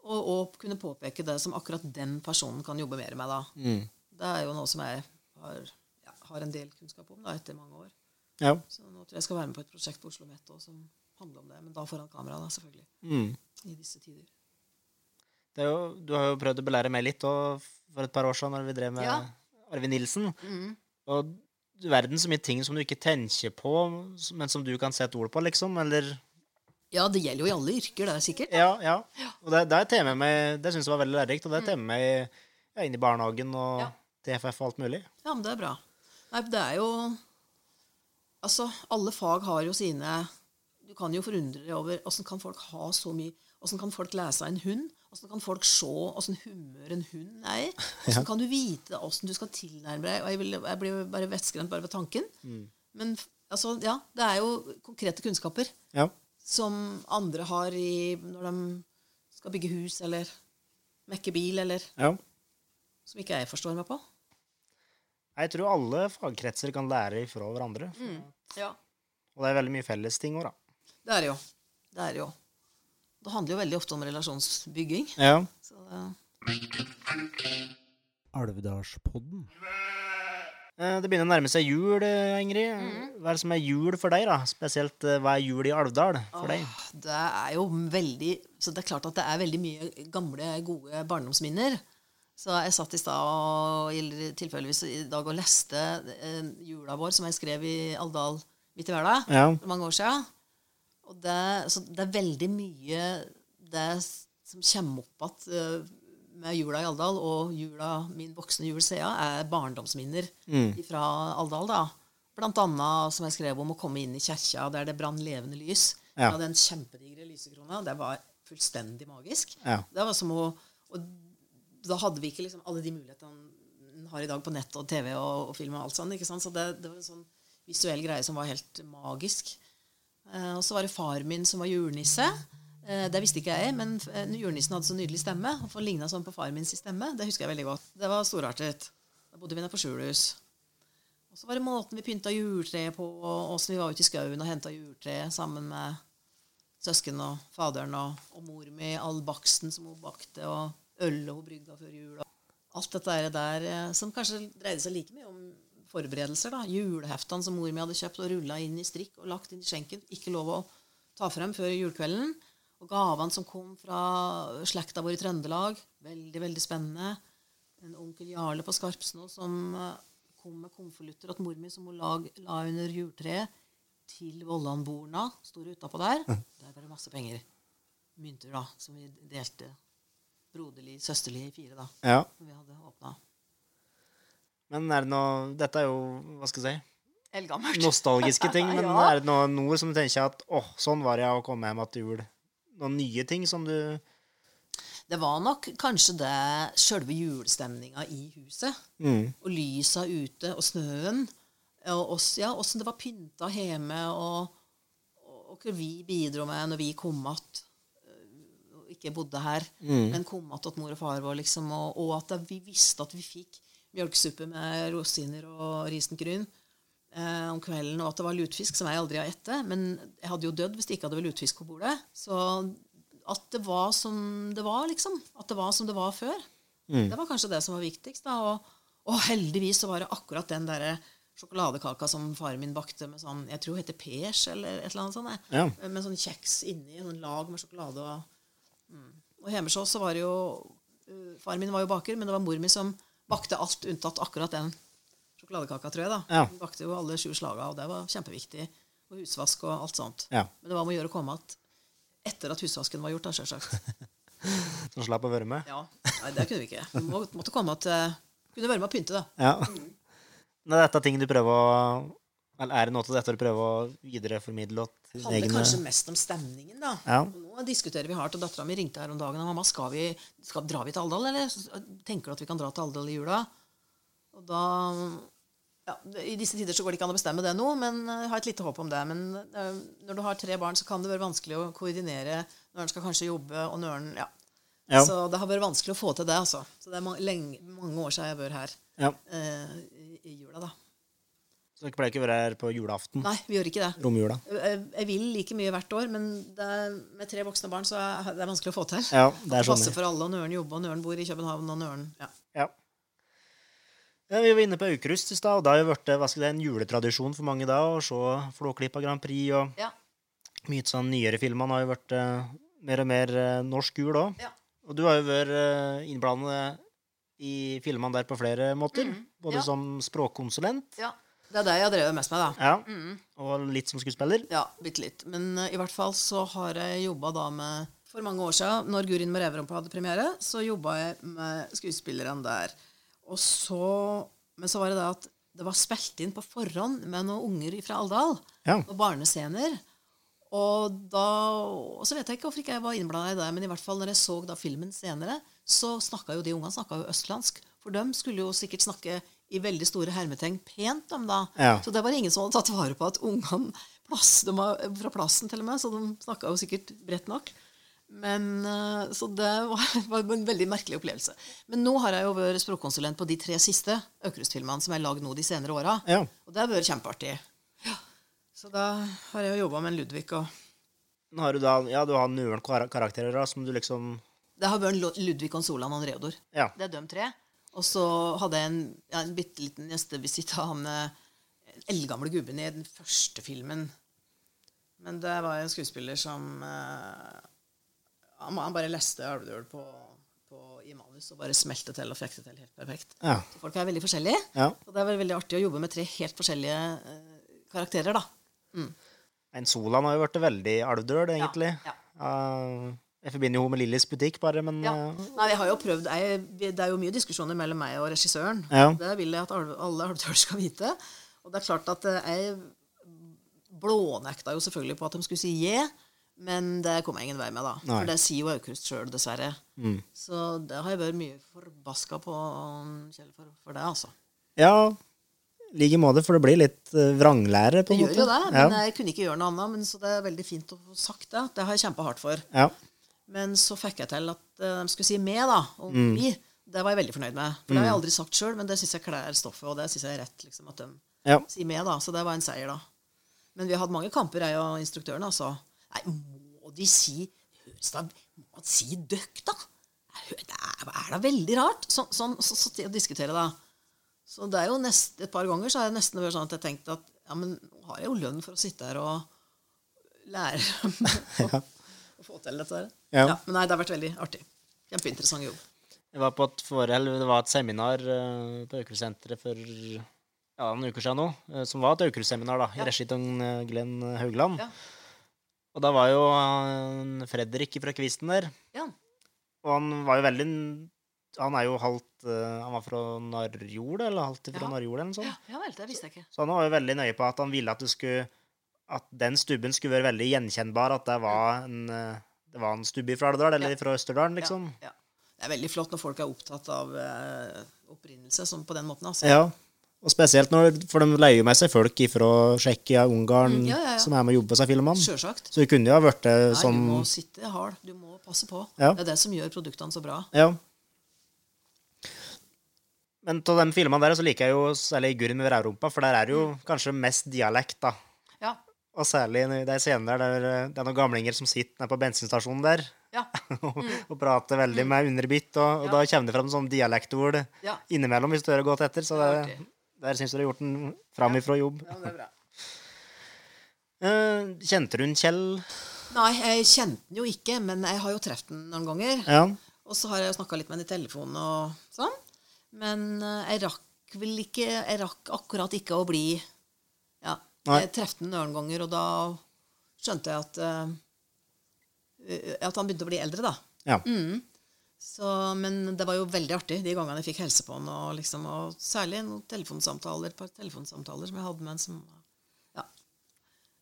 [0.02, 3.28] Og, og kunne påpeke det som akkurat den personen kan jobbe mer med.
[3.28, 3.40] da.
[3.56, 3.82] Mm.
[4.20, 5.02] Det er jo noe som jeg
[5.42, 5.72] har,
[6.06, 7.90] ja, har en del kunnskap om da, etter mange år.
[8.40, 8.54] Ja.
[8.72, 10.70] Så nå tror jeg jeg skal være med på et prosjekt på Oslo Met også,
[10.70, 10.80] som
[11.20, 11.60] handler om det.
[11.66, 12.86] Men da foran kamera, da, selvfølgelig.
[13.04, 13.34] Mm.
[13.68, 14.24] I disse tider.
[15.56, 18.28] Det er jo, du har jo prøvd å belære meg litt og for et par
[18.28, 19.18] år siden når vi drev med Ja.
[19.70, 20.30] Arvid Nilsen.
[20.42, 20.76] Mm.
[21.10, 21.34] Og
[21.90, 23.72] verden så mye ting som du ikke tenker på,
[24.36, 25.76] men som du kan sette ord på, liksom.
[25.82, 26.08] Eller
[26.92, 28.54] Ja, det gjelder jo i alle yrker, det er sikkert.
[28.56, 28.96] Ja, ja.
[29.44, 31.62] Og det, det et tema med Det syns jeg var veldig lærerikt, og det er
[31.64, 32.06] et tema med
[32.76, 33.90] ja, inn i barnehagen og Ja.
[34.26, 34.98] TFF og alt mulig.
[35.24, 35.70] Ja, men det er bra.
[36.34, 36.88] Nei, det er jo
[38.42, 40.14] Altså, alle fag har jo sine
[40.88, 44.14] Du kan jo forundre deg over åssen kan folk ha så mye Åssen kan folk
[44.16, 44.86] lese en hund?
[45.12, 47.72] Åssen kan folk se åssen humør en hund er i?
[48.08, 50.22] Åssen kan du vite åssen du skal tilnærme deg?
[50.24, 52.24] Og jeg, vil, jeg blir bare vettskremt bare ved tanken.
[52.96, 53.12] Men
[53.52, 54.48] altså, ja, det er jo
[54.86, 56.06] konkrete kunnskaper Ja.
[56.50, 56.74] Som
[57.14, 58.54] andre har i, når de
[59.38, 60.28] skal bygge hus eller
[61.10, 62.10] mekke bil, eller ja.
[63.06, 63.98] som ikke jeg forstår meg på.
[65.40, 67.92] Jeg tror alle fagkretser kan lære ifra hverandre.
[68.58, 68.72] Ja.
[69.36, 70.52] Og det er veldig mye felles ting òg, da.
[71.06, 71.36] Det er det jo.
[71.94, 72.28] Det er det jo.
[73.20, 75.06] Det handler jo veldig ofte om relasjonsbygging.
[75.20, 75.38] Ja.
[75.64, 76.10] Så uh...
[78.40, 79.46] Alvdalspodden.
[80.80, 83.18] Eh, Det begynner å nærme seg jul, eh, Ingrid.
[83.20, 84.38] Hva er det som er jul for deg, da?
[84.48, 86.62] Spesielt eh, hva er jul i Alvdal for deg?
[87.04, 91.02] det er jo veldig Så det er klart at det er veldig mye gamle, gode
[91.10, 91.76] barndomsminner.
[92.40, 93.92] Så jeg satt i stad og
[94.40, 95.76] tilfeldigvis i dag og leste
[96.16, 98.40] eh, jula vår, som jeg skrev i Alvdal
[98.76, 99.50] midt i hverdag Ja.
[99.60, 100.24] for mange år siden.
[101.20, 103.04] Det, så det er veldig mye
[103.70, 105.88] det som kommer opp igjen
[106.40, 110.28] med jula i Alvdal, og jula, min voksne jul Sea er barndomsminner
[110.88, 111.02] fra
[111.40, 111.68] Alvdal.
[111.70, 111.82] da.
[112.40, 115.58] Blant annet, som jeg skrev om, å komme inn i kirka der det brann levende
[115.60, 115.94] lys.
[116.16, 116.32] Ja.
[116.40, 117.82] Den kjempedigre lysekrona.
[117.84, 119.56] Det var fullstendig magisk.
[119.64, 119.82] Ja.
[119.92, 120.50] Det var som å
[120.90, 121.02] Og
[121.86, 123.50] da hadde vi ikke liksom alle de mulighetene
[124.00, 126.12] en har i dag på nett og TV og, og film og alt sånt.
[126.16, 126.42] ikke sant?
[126.42, 127.22] Så det, det var en sånn
[127.68, 129.52] visuell greie som var helt magisk.
[130.32, 132.26] Eh, og så var det far min som var julenisse.
[132.26, 132.59] Eh,
[133.12, 135.52] det visste ikke jeg, men eh, julenissen hadde så nydelig stemme.
[135.68, 137.12] Og ligna sånn på faren min sin stemme.
[137.18, 137.90] Det husker jeg veldig godt.
[138.02, 138.90] Det var storartet.
[139.30, 140.24] Da bodde vi nede på skjulhus.
[141.30, 144.06] Og så var det måten vi pynta juletreet på, og åssen vi var ute i
[144.08, 146.00] skauen og henta juletre sammen med
[146.82, 150.72] søsken og faderen og, og mor mi, all baksten som hun bakte, og
[151.06, 152.26] ølet hun brygga før jul.
[152.80, 155.38] Alt dette er der eh, som kanskje dreide seg like mye om
[155.90, 156.54] forberedelser.
[156.54, 156.64] da.
[156.70, 159.66] Juleheftene som mor mi hadde kjøpt og rulla inn i strikk og lagt inn i
[159.66, 160.02] skjenken.
[160.14, 160.60] Ikke lov å
[161.18, 162.34] ta frem før julekvelden.
[162.80, 163.98] Og gavene som kom fra
[164.68, 165.80] slekta vår i Trøndelag.
[166.06, 167.10] Veldig, veldig spennende.
[167.84, 169.98] En onkel Jarle på Skarpsno som eh,
[170.40, 173.52] kom med konvolutter til mor mi som hun lag, la under juletreet
[174.10, 175.26] til Vollanborna.
[175.44, 176.24] Står utapå der.
[176.28, 177.40] Der var det masse penger.
[178.20, 179.68] Mynter, da, som vi delte
[180.52, 181.86] broderlig, søsterlig i fire, da.
[182.04, 182.22] ja.
[182.36, 183.12] Som vi hadde åpna.
[184.70, 186.00] Men er det noe Dette er jo,
[186.40, 186.82] hva skal jeg si,
[187.38, 187.78] Eldgammelt.
[187.84, 188.66] nostalgiske ting.
[188.76, 188.96] Men Ja.
[189.12, 192.02] er det noe, noe som tenker at åh, sånn var jeg å komme hjem til
[192.08, 192.22] jul?
[192.80, 193.98] Noen nye ting som du
[195.10, 198.74] Det var nok kanskje det sjølve julestemninga i huset.
[198.98, 199.32] mm.
[199.42, 201.24] Og lysa ute, og snøen.
[201.90, 204.52] Og oss, ja, åssen det var pynta hjemme, og,
[205.26, 207.64] og, hva vi bidro med når vi kom att.
[208.90, 211.72] Ikke bodde her, men kom att til mor og far vår, liksom.
[211.72, 213.58] Og, og at vi visste at vi fikk
[213.96, 216.46] mjølkesuppe med rosiner og risengryn
[217.16, 219.60] eh, om kvelden, og at det var lutfisk, som jeg aldri har ette.
[219.66, 221.94] Men jeg hadde jo dødd hvis det ikke hadde vært lutfisk på bordet.
[222.16, 222.36] Så
[223.30, 224.16] at det var som
[224.56, 225.16] det var, liksom.
[225.38, 226.38] At det var som det var før.
[226.90, 228.24] Det var kanskje det som var viktigst.
[228.26, 228.76] da, Og,
[229.10, 230.96] og heldigvis så var det akkurat den derre
[231.38, 235.04] sjokoladekaka som faren min bakte med sånn Jeg tror det heter pers eller et eller
[235.04, 235.48] annet sånt.
[235.54, 235.64] Ja.
[235.86, 239.10] Med sånn kjeks inni, sånn lag med sjokolade og mm.
[239.40, 242.28] Og hjemme hos oss så var det jo uh, Faren min var jo baker, men
[242.28, 242.90] det var mor mi som
[243.30, 244.68] bakte alt unntatt akkurat den
[245.50, 246.10] sjokoladekaka, tror jeg.
[246.10, 246.20] da.
[246.28, 246.44] Ja.
[246.46, 248.68] Hun bakte jo alle sju slaga, og det var kjempeviktig.
[249.10, 250.28] Og husvask og alt sånt.
[250.30, 250.46] Ja.
[250.62, 251.56] Men det var om å gjøre å komme att
[252.22, 253.74] etter at husvasken var gjort, da, sjølsagt.
[254.94, 255.66] Som slapp å være med?
[255.66, 255.82] Ja.
[256.22, 256.84] Nei, det kunne vi ikke.
[256.92, 258.12] Vi må, måtte komme at uh,
[258.54, 259.24] Kunne være med og pynte, da.
[259.40, 259.54] Ja.
[260.68, 261.66] Men er dette ting du prøver å
[262.60, 266.12] Eller er det noe av dette du prøver å videreformidle Det handler egne kanskje mest
[266.12, 266.92] om stemningen, da.
[267.08, 267.22] Ja.
[267.24, 270.10] Nå diskuterer vi hardt, og dattera mi ringte her om dagen og mamma, skal vi,
[270.44, 271.56] skal, drar vi til Alvdal, eller
[272.06, 273.40] tenker du at vi kan dra til Alvdal i jula?
[274.36, 274.62] Og da
[275.90, 278.32] ja, I disse tider så går det ikke an å bestemme det nå, men jeg
[278.32, 279.00] har et lite håp om det.
[279.10, 279.78] Men uh,
[280.08, 283.04] når du har tre barn, så kan det være vanskelig å koordinere når en skal
[283.08, 284.28] kanskje jobbe, og når en ja.
[284.90, 285.04] Ja.
[285.06, 286.64] Så det har vært vanskelig å få til det, altså.
[286.82, 288.72] Så det er mange, lenge, mange år siden jeg har vært her
[289.06, 289.10] Ja.
[289.14, 290.72] uh, i, i jula, da.
[291.80, 293.22] Så dere pleier ikke å være her på julaften?
[293.24, 294.02] Nei, vi gjør ikke det.
[294.04, 294.34] Romjula?
[294.52, 296.26] Jeg, jeg vil like mye hvert år, men
[296.58, 299.06] det er, med tre voksne barn så er det vanskelig å få til.
[299.16, 299.78] Ja, det er sånn.
[299.78, 299.96] passer sånn.
[299.96, 302.28] for alle, og Nøren jobber, og Nøren bor i København, og Nøren ja.
[302.58, 302.66] Ja.
[304.30, 306.44] Ja, vi var inne på Aukrust i stad, og det har jo blitt hva skal
[306.46, 308.18] jeg en juletradisjon for mange da å se
[308.54, 309.88] Flåklypa Grand Prix og ja.
[310.70, 312.50] Mye sånn nyere filmer har jo vært uh,
[312.84, 314.42] mer og mer uh, norsk gul òg.
[314.44, 314.50] Ja.
[314.86, 316.78] Og du har jo vært uh, innblandet
[317.40, 319.08] i filmene der på flere måter.
[319.08, 319.22] Mhm.
[319.40, 321.14] Både som språkkonsulent Ja.
[321.50, 322.50] Det er det jeg har drevet mest med, da.
[322.62, 323.14] ja, Mm.
[323.42, 324.44] og litt som skuespiller.
[324.52, 325.24] Ja, bitte litt.
[325.26, 329.06] Men i hvert fall så har jeg jobba da med For mange år siden, når
[329.08, 332.70] Gurin med reverumpa hadde premiere, så jobba jeg med skuespillerne der.
[333.30, 334.26] Og så
[334.60, 337.74] Men så var det da at det var spilt inn på forhånd med noen unger
[337.82, 338.36] fra Aldal,
[338.68, 338.76] Ja.
[338.84, 339.72] Og barnescener.
[340.54, 341.24] Og da
[341.58, 343.82] og Så vet jeg ikke hvorfor ikke jeg var innblanda i det, men i hvert
[343.82, 347.60] fall når jeg så da filmen senere, så snakka jo de ungene snakket jo østlandsk.
[347.80, 349.20] For dem skulle jo sikkert snakke
[349.50, 351.44] i veldig store hermetegn pent, om da.
[351.58, 351.78] Ja.
[351.82, 353.72] Så det var ingen som hadde tatt vare på at ungene
[354.10, 357.50] plass, de var fra plassen til og med, så de snakka jo sikkert bredt nok.
[358.10, 359.50] Men, eh, Så det
[360.10, 361.34] var, en veldig merkelig opplevelse.
[361.70, 363.94] Men nå har jeg jo vært språkkonsulent på de tre siste
[364.26, 366.00] Aukrust-filmene som har lagd nå de senere åra.
[366.10, 366.24] Ja.
[366.46, 367.36] Og det har vært kjempeartig.
[367.86, 367.94] Ja.
[368.54, 368.88] Så da
[369.30, 370.50] har jeg jo jobba med en Ludvig og
[371.38, 374.16] har du da Ja, du har noen karakterer da, som du liksom
[374.58, 376.34] Det har vært Ludvig og Solan og Reodor.
[376.52, 376.68] Ja.
[376.76, 377.30] Det er de tre.
[377.78, 378.02] Og så
[378.42, 378.80] hadde jeg en,
[379.12, 381.28] ja, en bitte liten gjestevisitt av han eh,
[381.94, 383.86] eldgamle gubben i den første filmen.
[385.00, 387.38] Men det var en skuespiller som eh,
[388.40, 389.82] han, bare leste Alvdøl på,
[390.50, 393.14] på, i manus og bare smelte til og fikk det til helt perfekt.
[393.22, 393.36] Ja.
[393.52, 394.40] Så folk er veldig forskjellige.
[394.56, 394.70] ja.
[394.86, 396.80] Og det er veldig, artig å jobbe med tre helt forskjellige
[397.14, 397.20] eh,
[397.72, 398.24] karakterer, da.
[399.52, 401.72] En Solan har jo blitt veldig alvdøl, egentlig.
[401.86, 401.96] ja.
[402.20, 402.90] Uh,
[403.24, 404.92] jeg forbinder jo henne med Lillys butikk, bare, men Ja.
[405.12, 408.08] uh, Nei, jeg har jo prøvd jeg, Det er jo mye diskusjoner mellom meg og
[408.12, 408.62] regissøren.
[408.72, 408.90] Ja.
[408.96, 410.92] Det vil jeg at alle alvdøler skal vite.
[411.44, 412.54] Og det er klart at eh, jeg
[413.80, 415.84] blånekta jo selvfølgelig på at de skulle si je,
[416.40, 417.74] men det kom jeg ingen vei med, da.
[417.84, 417.98] Nei.
[417.98, 419.52] For det sier jo Aukrust sjøl, dessverre.
[419.76, 419.98] Mm.
[420.16, 422.34] Så det har jeg vært mye forbaska på
[423.12, 424.08] Kjell for, for det, altså.
[424.60, 424.90] Ja,
[425.70, 428.14] i like måte, for det blir litt uh, vranglære, på en måte.
[428.14, 428.84] Det gjør jo det, men ja.
[428.88, 429.74] jeg kunne ikke gjøre noe annet.
[429.76, 431.44] Men så det er veldig fint å få sagt det.
[431.54, 432.42] Det har jeg kjempa hardt for.
[432.56, 432.66] Ja.
[433.30, 435.60] Men så fikk jeg til at eh, de skulle si med, da.
[435.84, 436.32] Og vi.
[436.70, 437.60] Det var jeg veldig fornøyd med.
[437.62, 439.86] For det har jeg aldri sagt sjøl, men det syns jeg kler stoffet, og det
[439.90, 440.46] syns jeg er rett.
[440.46, 440.88] liksom, At de
[441.30, 441.38] Ja.
[441.50, 441.98] sier med, da.
[442.02, 442.78] Så det var en seier, da.
[443.54, 445.52] Men vi har hatt mange kamper, jeg og instruktøren, altså.
[445.94, 446.02] Nei,
[446.62, 447.24] må de si
[447.64, 449.54] Høres da Må man si døkk, da?
[450.30, 451.86] Det er, er da veldig rart.
[451.90, 453.48] Sånn så, så, så, å diskutere, da.
[454.30, 456.54] Så det er jo nest, et par ganger så har jeg nesten vært sånn at
[456.54, 460.30] jeg tenkte at ja, men nå har jeg jo lønn for å sitte her og
[460.30, 460.60] lære
[461.46, 461.60] å,
[462.20, 462.78] å få til dette.
[462.82, 462.88] her.
[463.16, 463.26] Ja.
[463.46, 464.42] men nei, det har vært veldig artig.
[464.92, 465.66] Kjempeinteressant jobb.
[466.10, 470.90] Jeg var på et forel, det var et seminar uh, på Aukrustsenteret for ja, noen
[470.90, 472.86] uker siden nå, eh, som var et Aukrust-seminar, da, i Ja.
[472.88, 474.58] regi av Glenn Haugland.
[474.60, 474.66] Ja.
[475.76, 478.86] Og da var jo uh, Fredrik fra Kvisten der, Ja.
[479.64, 480.46] og han var jo veldig
[481.38, 484.70] Han er jo halvt uh, Han var fra Narjord, eller halvt fra Ja.
[484.72, 485.30] Narjord, eller noe sånt.
[485.30, 486.26] Ja, ja vel, det visste jeg ikke.
[486.34, 488.26] Så han var jo veldig nøye på at han ville at du skulle
[488.90, 492.18] At den stubben skulle være veldig gjenkjennbar, at det var en uh,
[492.50, 494.64] det var en stubbe fra Alvdal, eller fra Østerdalen, liksom.
[494.82, 494.90] Ja.
[495.38, 497.60] Det er veldig flott når folk er opptatt av eh,
[497.94, 499.06] opprinnelse sånn på den måten.
[499.06, 499.28] altså.
[499.30, 499.44] Ja,
[500.02, 503.76] og spesielt når For de leier jo med seg folk fra Tsjekkia, Ungarn, Mm, ja,
[503.76, 503.98] ja, ja.
[503.98, 504.96] som er med og jobber på disse filmene.
[504.96, 505.50] Sjølsagt.
[505.52, 507.76] Så det kunne jo ha Nei, som du må sitte hard.
[507.84, 508.66] Du må passe på.
[508.78, 510.24] Det er det som gjør produktene så bra.
[510.32, 510.52] Ja.
[513.26, 516.14] Men av de filmene der så liker jeg jo særlig 'Gurren med vrærumpa, for der
[516.16, 516.60] er det jo Mm.
[516.64, 517.92] kanskje mest dialekt, da.
[518.40, 518.54] Ja.
[518.96, 521.98] Og særlig i de scenene der eh, det er noen gamlinger som sitter nede på
[522.00, 522.80] bensinstasjonen der
[523.12, 523.24] Ja.
[523.62, 525.92] og, og prater veldig med underbitt, og, og Mm.
[525.92, 526.00] Ja.
[526.00, 527.46] da kommer det fram sånn dialektord
[527.90, 529.02] innimellom hvis du hører godt etter.
[529.02, 529.66] Så Det det.
[530.00, 530.74] Der syns du du har gjort den
[531.16, 531.82] fram ifra jobb.
[531.86, 532.28] ja, det er bra.
[534.00, 535.42] Eh, kjente du en Kjell?
[536.16, 539.18] Nei, jeg kjente den jo ikke, men jeg har jo truffet den noen ganger.
[539.28, 539.42] Ja.
[539.84, 542.14] Og så har jeg jo snakka litt med henne i telefonen og sånn.
[542.80, 546.24] Men eh, jeg rakk vel ikke Jeg rakk akkurat ikke å bli
[547.20, 547.36] Ja.
[547.68, 547.82] Nei.
[547.84, 549.04] Jeg traff den noen ganger, og da
[550.00, 553.52] skjønte jeg at eh, At han begynte å bli eldre, da.
[553.84, 554.00] ja.
[554.08, 554.40] Mm.
[555.00, 555.24] Så,
[555.56, 557.86] men det var jo veldig artig de gangene jeg fikk helse på han.
[557.88, 562.02] Og, liksom, og særlig noen telefonsamtaler, et par telefonsamtaler som jeg hadde med han som
[562.76, 562.84] Ja.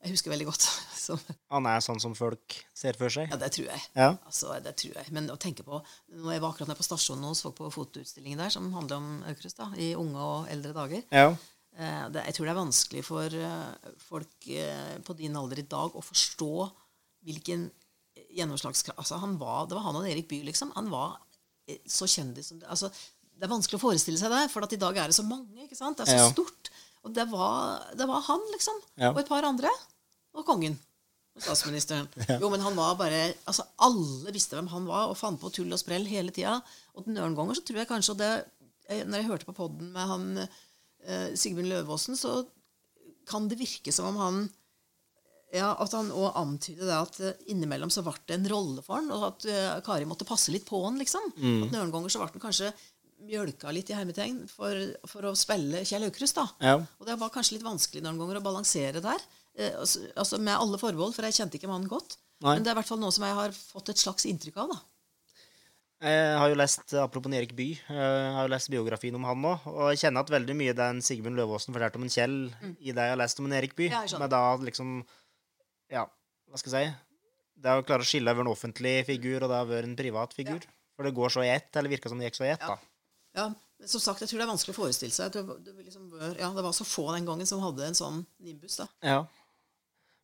[0.04, 0.68] Jeg husker veldig godt.
[1.08, 1.16] Så,
[1.50, 3.30] Han er sånn som folk ser for seg?
[3.32, 3.82] ja, det tror jeg.
[3.96, 4.10] Ja.
[4.28, 5.10] Altså, det tror jeg.
[5.16, 8.38] Men å tenke på Når jeg var akkurat nede på stasjonen hos så på fotoutstillingen
[8.42, 11.30] der, som handler om Aukrust da, i unge og eldre dager Ja.
[11.74, 15.66] eh, det, Jeg tror det er vanskelig for uh, folk uh, på din alder i
[15.66, 16.52] dag å forstå
[17.26, 17.66] hvilken
[18.34, 20.72] gjennomslagskraft altså, han var, Det var han og Erik Bye, liksom.
[20.76, 21.18] Han var
[21.68, 22.90] eh, så kjendis som det altså,
[23.38, 25.62] Det er vanskelig å forestille seg det, for at i dag er det så mange.
[25.64, 25.96] ikke sant?
[26.00, 26.32] Det er så Ja.
[26.34, 26.70] stort.
[27.06, 28.80] Og det var, det var han, liksom.
[28.98, 29.12] Ja.
[29.14, 29.70] Og et par andre.
[30.34, 30.74] Og kongen.
[31.38, 32.08] Og statsministeren.
[32.42, 35.70] Jo, men han var bare altså Alle visste hvem han var, og fant på tull
[35.72, 36.56] og sprell hele tida.
[36.98, 38.32] Og noen ganger så tror jeg kanskje det,
[38.90, 40.26] eh, Når jeg hørte på podden med han
[41.06, 42.40] eh, Sigmund Løvaasen, så
[43.28, 44.36] kan det virke som om han
[45.54, 48.98] Ja, At han òg antydet det at eh, innimellom så ble det en rolle for
[48.98, 51.30] han, og at eh, Kari måtte passe litt på han, liksom.
[51.38, 52.72] At noen ganger så ble han kanskje
[53.28, 54.76] mjølka litt i hermetegn for,
[55.08, 56.44] for å spille Kjell Aukrust, da.
[56.62, 56.76] Ja.
[57.00, 59.24] Og det var kanskje litt vanskelig noen ganger å balansere der.
[59.58, 62.18] Eh, altså, Med alle forbehold, for jeg kjente ikke mannen godt.
[62.44, 62.54] Nei.
[62.54, 64.76] Men det er i hvert fall noe som jeg har fått et slags inntrykk av.
[64.76, 64.80] da.
[65.98, 69.56] Jeg har jo lest, apropos Erik Bye, jeg har jo lest biografien om han nå,
[69.66, 72.36] og jeg kjenner at veldig mye den Sigmund Løvaasen fortalte om en Kjell,
[72.78, 73.90] i det jeg har lest om en Erik Bye.
[73.90, 74.14] Mm.
[74.22, 75.00] Ja, da liksom
[75.90, 76.04] Ja,
[76.50, 76.96] hva skal jeg si?
[77.58, 80.34] Det er å klare å skille over en offentlig figur og det over en privat
[80.36, 80.62] figur.
[80.98, 82.74] For det går så i ett, eller virker som det gikk så i ett, Ja.
[82.74, 82.78] da.
[83.38, 83.44] Ja,
[83.78, 85.30] men som sagt, jeg tror det er vanskelig å forestille seg.
[85.32, 86.08] Du, det, liksom
[86.38, 88.76] ja, det var så få den gangen som hadde en sånn nimbus.
[88.80, 88.86] da.
[89.02, 89.18] Ja.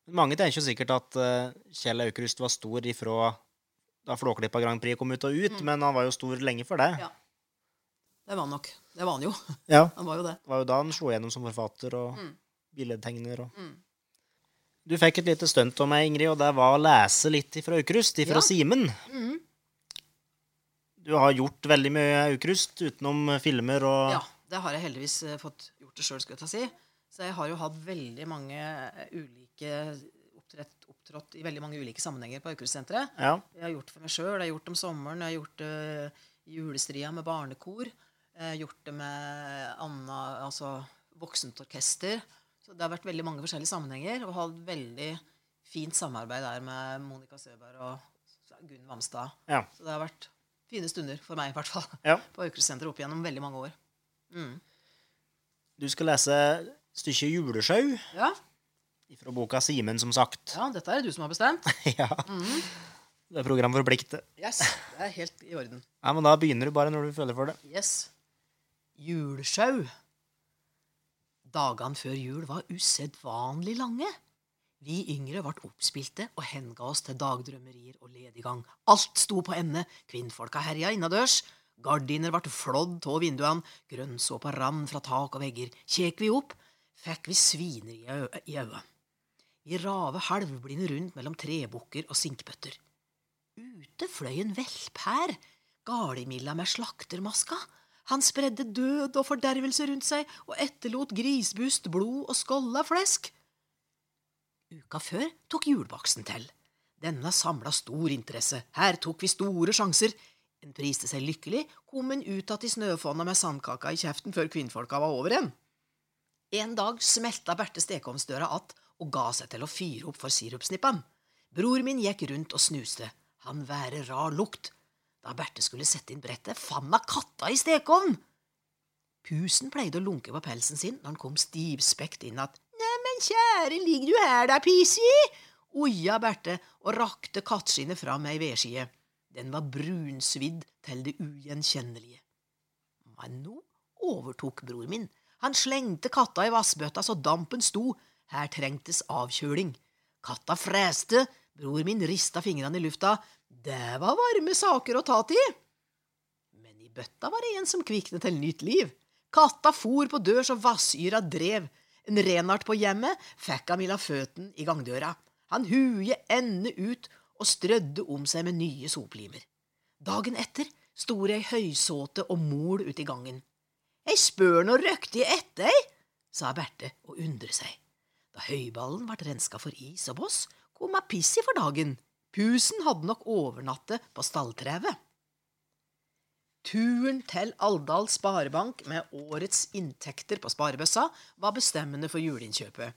[0.07, 3.35] Men mange tenker jo sikkert at uh, Kjell Aukrust var stor ifra
[4.05, 6.83] da Flåklypa Grand Prix kom ut og ut, men han var jo stor lenge før
[6.83, 6.91] det.
[6.97, 7.05] Mm.
[7.07, 7.11] Ja.
[8.25, 8.69] Det var han nok.
[8.97, 9.33] Det var han jo.
[9.69, 9.85] Ja.
[9.97, 10.35] Han var jo det.
[10.43, 12.33] Det var jo da han slo gjennom som forfatter og Mm.
[12.75, 13.41] billedtegner.
[13.47, 13.51] Og...
[13.57, 13.75] Mm.
[14.85, 17.79] Du fikk et lite stunt om meg, Ingrid, og det var å lese litt fra
[17.81, 18.45] Aukrust, fra Ja.
[18.45, 18.85] Simen.
[19.13, 19.39] Mm.
[21.05, 24.21] Du har gjort veldig mye Aukrust utenom filmer og Ja,
[24.53, 26.63] det har jeg heldigvis eh, fått gjort det sjøl, skal jeg ta si.
[27.13, 28.61] Så jeg har jo hatt veldig mange
[29.13, 29.73] ulike
[30.37, 33.17] opptrett, opptrådt i veldig mange ulike sammenhenger på Aukrustsenteret.
[33.19, 33.39] Ja.
[33.57, 35.39] Jeg har gjort det for meg sjøl, jeg har gjort det om sommeren, jeg har
[35.39, 35.75] gjort det
[36.45, 37.89] i julestria med barnekor.
[38.35, 40.77] Jeg har gjort det med Anna, altså
[41.21, 42.21] voksent orkester.
[42.65, 45.11] Så det har vært veldig mange forskjellige sammenhenger, og hatt veldig
[45.69, 49.35] fint samarbeid der med Monica Søberg og Gunn Vamstad.
[49.51, 49.65] Ja.
[49.77, 50.29] Så det har vært
[50.71, 52.17] fine stunder for meg, i hvert fall, Ja.
[52.33, 53.75] på Aukrustsenteret opp gjennom veldig mange år.
[54.35, 54.55] Mm.
[55.79, 56.37] Du skal lese
[56.95, 58.31] stykket 'Julesjau' Ja,
[59.21, 60.55] fra boka 'Simen', som sagt.
[60.57, 61.63] ja, dette er det du som har bestemt.
[61.99, 62.09] ja.
[63.31, 64.25] Det er program for pliktet.
[64.39, 64.59] Yes,
[64.97, 65.83] det er helt i orden.
[66.03, 67.57] Ja, men da begynner du bare når du føler for det.
[67.65, 68.11] Yes.
[68.97, 69.85] Julesjau.
[71.55, 74.09] Dagene før jul var usedvanlig lange.
[74.85, 78.65] Vi yngre ble oppspilte og henga oss til dagdrømmerier og lediggang.
[78.91, 81.43] Alt sto på ende, kvinnfolka herja innadørs.
[81.85, 85.71] Gardiner ble flådd av vinduene, grønnsåpa rann fra tak og vegger.
[85.87, 86.53] Kjek vi opp,
[87.05, 88.83] fikk vi sviner i øya.
[89.65, 92.77] Vi rave halvblinde rundt mellom trebukker og sinkbøtter.
[93.57, 95.33] Ute fløy en velpær,
[95.87, 97.57] galimilla med slaktermaska.
[98.13, 103.31] Han spredde død og fordervelse rundt seg og etterlot grisbust, blod og skolla flesk.
[104.75, 106.45] Uka før tok julebaksten til.
[107.01, 108.63] Denne samla stor interesse.
[108.77, 110.15] Her tok vi store sjanser.
[110.65, 114.49] En priste seg lykkelig, kom en ut att i snøfonna med sandkaka i kjeften før
[114.49, 115.51] kvinnfolka var over en.
[116.53, 121.03] En dag smelta Berthe stekeovnsdøra att og ga seg til å fyre opp for sirupsnippen.
[121.55, 123.11] Bror min gikk rundt og snuste.
[123.45, 124.73] Han være rar lukt.
[125.25, 128.19] Da Berthe skulle sette inn brettet, fant hun katta i stekeovnen.
[129.25, 133.79] Pusen pleide å lunke på pelsen sin når han kom stivspekt inn at Neimen, kjære,
[133.87, 135.07] ligger du her da, Pisi?
[135.81, 138.85] oia Berthe og rakte kattskinnet fram ei vedskie.
[139.35, 142.21] Den var brunsvidd til det ugjenkjennelige.
[143.19, 143.57] Men nå
[144.05, 145.09] overtok bror min.
[145.43, 147.95] Han slengte katta i vassbøtta så dampen sto.
[148.35, 149.73] Her trengtes avkjøling.
[150.25, 151.25] Katta freste.
[151.55, 153.17] Bror min rista fingrene i lufta.
[153.63, 155.55] Det var varme saker å ta til.
[156.61, 158.93] Men i bøtta var det en som kviknet til nytt liv.
[159.35, 161.67] Katta for på dør så vassyra drev.
[162.09, 165.15] En renart på hjemmet fikk han milla føtten i gangdøra.
[165.55, 167.09] Han huet ende ut
[167.41, 169.43] og strødde om seg med nye soplimer.
[170.05, 173.41] Dagen etter sto ei høysåte og mol ute i gangen.
[174.05, 175.81] Ei spør nå røkte etter ei,
[176.35, 177.71] sa Berthe og undret seg.
[178.35, 180.45] Da høyballen ble renska for is og boss,
[180.75, 181.95] kom hun Pissi for dagen.
[182.35, 185.03] Pusen hadde nok overnattet på stalltrevet.
[186.65, 191.05] Turen til Alvdal Sparebank med årets inntekter på sparebøssa
[191.45, 192.97] var bestemmende for juleinnkjøpet.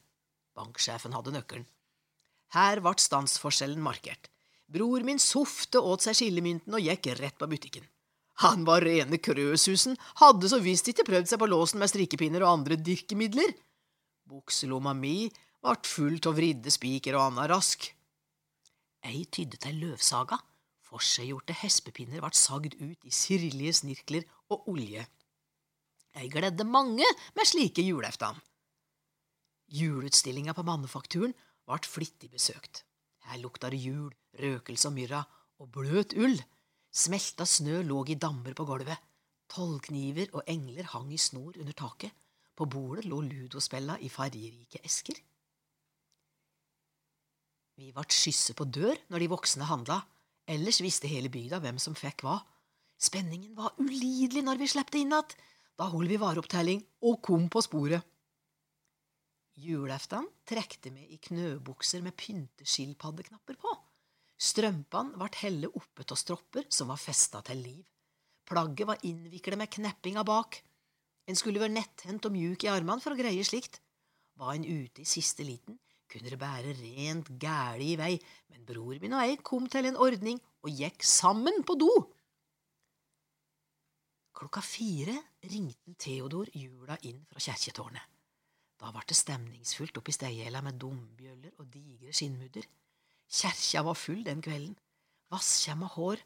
[0.57, 1.67] Banksjefen hadde nøkkelen.
[2.55, 4.31] Her ble stansforskjellen markert.
[4.71, 7.85] Bror min softe åt seg skillemynten og gikk rett på butikken.
[8.43, 12.59] Han var rene krøshusen, hadde så visst ikke prøvd seg på låsen med strikkepinner og
[12.59, 13.53] andre dirkemidler.
[14.27, 15.27] Bukselomma mi
[15.65, 17.89] vart full av vridde spiker og anna rask.
[19.05, 20.39] Ei tydde til løvsaga,
[20.87, 25.05] forseggjorte hespepinner vart sagd ut i sirlige snirkler og olje.
[26.17, 28.39] Jeg gledde mange med slike juleftan.
[29.67, 31.35] Juleutstillinga på Manufakturen
[31.67, 32.85] vart flittig besøkt.
[33.27, 35.21] Her lukta det jul, røkelse og myrra,
[35.59, 36.39] og bløt ull.
[36.93, 38.97] Smelta snø lå i dammer på gulvet.
[39.51, 42.13] Tollkniver og engler hang i snor under taket.
[42.55, 45.19] På bordet lå ludospella i fargerike esker.
[47.77, 49.99] Vi vart skysse på dør når de voksne handla,
[50.49, 52.39] ellers visste hele bygda hvem som fikk hva.
[52.97, 55.35] Spenningen var ulidelig når vi slepte inn att.
[55.77, 58.01] Da holdt vi vareopptelling og kom på sporet.
[59.61, 63.73] Julaften trekte vi i knøbukser med pynteskilpaddeknapper på.
[64.37, 67.85] Strømpene vart helle oppe av stropper som var festa til liv.
[68.47, 70.63] Plagget var innviklet med kneppinga bak.
[71.29, 73.81] En skulle være netthendt og mjuk i armene for å greie slikt.
[74.37, 75.77] Var en ute i siste liten,
[76.11, 78.13] kunne det bære rent gæli i vei,
[78.51, 81.91] men bror min og jeg kom til en ordning og gikk sammen på do.
[84.37, 85.15] Klokka fire
[85.49, 88.03] ringte Theodor jula inn fra kjerketårnet.
[88.77, 92.67] Da ble det stemningsfullt oppi steigjela med dombjøller og digre skinnmudder.
[93.27, 94.75] Kjerkja var full den kvelden.
[95.33, 96.21] Vasskjemma hår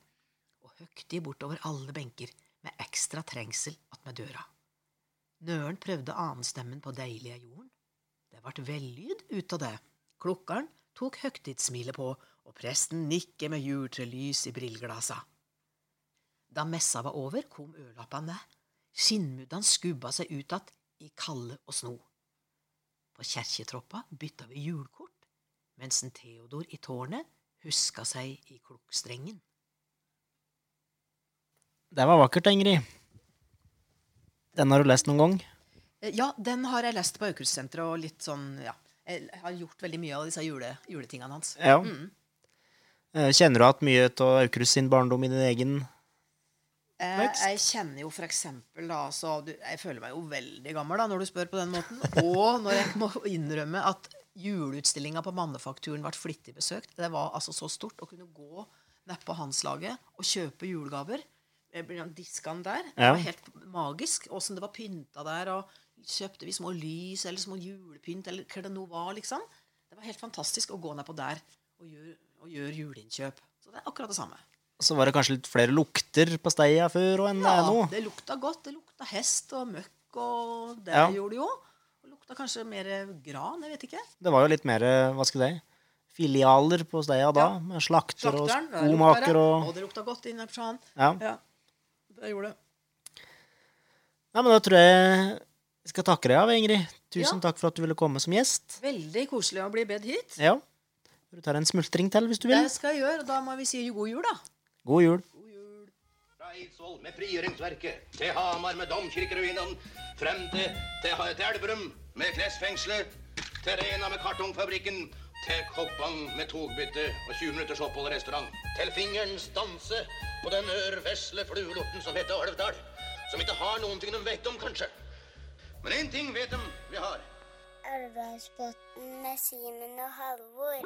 [0.61, 2.29] og høgtid bortover alle benker,
[2.61, 4.43] med ekstra trengsel attmed døra.
[5.47, 7.71] Nøren prøvde annenstemmen på deilige jorden.
[8.41, 9.75] Det ble vellyd ut av det.
[10.21, 10.67] Klokkeren
[10.97, 15.19] tok høgtidssmilet på, og presten nikket med juletrelys i brillglasa.
[16.49, 18.35] Da messa var over, kom ørlappene.
[18.91, 21.93] Skinnmuddene skubba seg ut att i kalde og sno.
[23.13, 25.29] På kjerketroppa bytta vi julekort,
[25.77, 27.29] mens en Theodor i tårnet
[27.63, 29.39] huska seg i klokkstrengen.
[31.91, 32.81] Det var vakkert, Ingrid.
[34.57, 35.39] Den har du lest noen gang?
[36.01, 38.73] Eh, Ja, den har jeg lest på Aukrustsenteret, og litt sånn, ja.
[39.07, 41.55] Jeg har gjort veldig mye av disse jule, juletingene hans.
[41.59, 41.79] Ja.
[41.81, 42.11] Mm.
[43.13, 45.73] Eh, Kjenner du at mye av Aukrust sin barndom i din egen
[47.01, 47.41] Eh, Vekst.
[47.49, 51.07] jeg kjenner jo for eksempel da, så du, Jeg føler meg jo veldig gammel da,
[51.09, 51.97] når du spør på den måten.
[52.21, 54.05] Og når jeg må innrømme at
[54.37, 56.93] juleutstillinga på Mannefakturen ble flittig besøkt.
[56.95, 58.67] Det var altså så stort å kunne gå
[59.09, 61.23] nedpå Hanslaget og kjøpe julegaver.
[62.13, 62.83] Diskene der.
[62.93, 64.27] Det var helt magisk.
[64.29, 65.49] Åssen det var pynta der.
[65.57, 65.65] Og
[66.05, 69.13] kjøpte vi små lys eller små julepynt eller hva det nå var.
[69.17, 69.41] liksom.
[69.89, 71.41] Det var helt fantastisk å gå ned på der
[71.81, 72.15] og gjøre,
[72.47, 73.41] gjør juleinnkjøp.
[73.61, 74.37] Så det er akkurat det samme.
[74.81, 77.85] Så var det kanskje litt flere lukter på steia før og enn det er Ja,
[77.91, 78.63] det lukta godt.
[78.65, 81.09] Det lukta hest og møkk, og det Ja.
[81.11, 81.49] gjorde det jo.
[82.01, 82.83] Det lukta kanskje mer
[83.21, 84.01] gran, jeg vet ikke.
[84.21, 84.79] Det var jo litt mer,
[85.13, 85.61] hva skal jeg si,
[86.23, 87.59] filialer på steia da, Ja.
[87.59, 90.79] med slakter og Slakteren, skomaker og Og det lukta godt inne på sjøen.
[90.97, 91.13] Ja.
[91.21, 91.37] Ja,
[92.15, 92.57] det gjorde det.
[94.33, 95.41] Nei, men da tror jeg
[95.85, 96.87] jeg skal takke deg av, Ingrid.
[97.11, 97.49] Tusen Ja.
[97.49, 98.79] takk for at du ville komme som gjest.
[98.81, 100.37] Veldig koselig å bli bedt hit.
[100.37, 100.55] Ja.
[101.31, 102.61] Du tar en smultring til hvis du vil.
[102.63, 104.35] Det skal jeg gjøre, og da må vi si god jul, da.
[104.85, 105.21] God jul.
[105.33, 105.87] God jul.
[106.37, 109.77] Fra Eidsvoll med frigjøringsverket, til Hamar med domkirkeruinene,
[110.19, 110.69] frem til,
[111.03, 113.07] til, til Elverum med klesfengselet,
[113.63, 115.13] til Rena med kartongfabrikken,
[115.47, 118.45] til Koppang med togbytte og 20 minutters opphold i restaurant,
[118.77, 120.03] til fingerens danse
[120.43, 122.75] på den ørvesle fluelorten som heter Alvdal,
[123.31, 124.85] som ikke har noen ting de vet om, kanskje.
[125.83, 126.59] Men én ting vet de
[126.91, 127.19] vi har.
[127.93, 130.81] Alvdalsbotn med Simen og Halvor.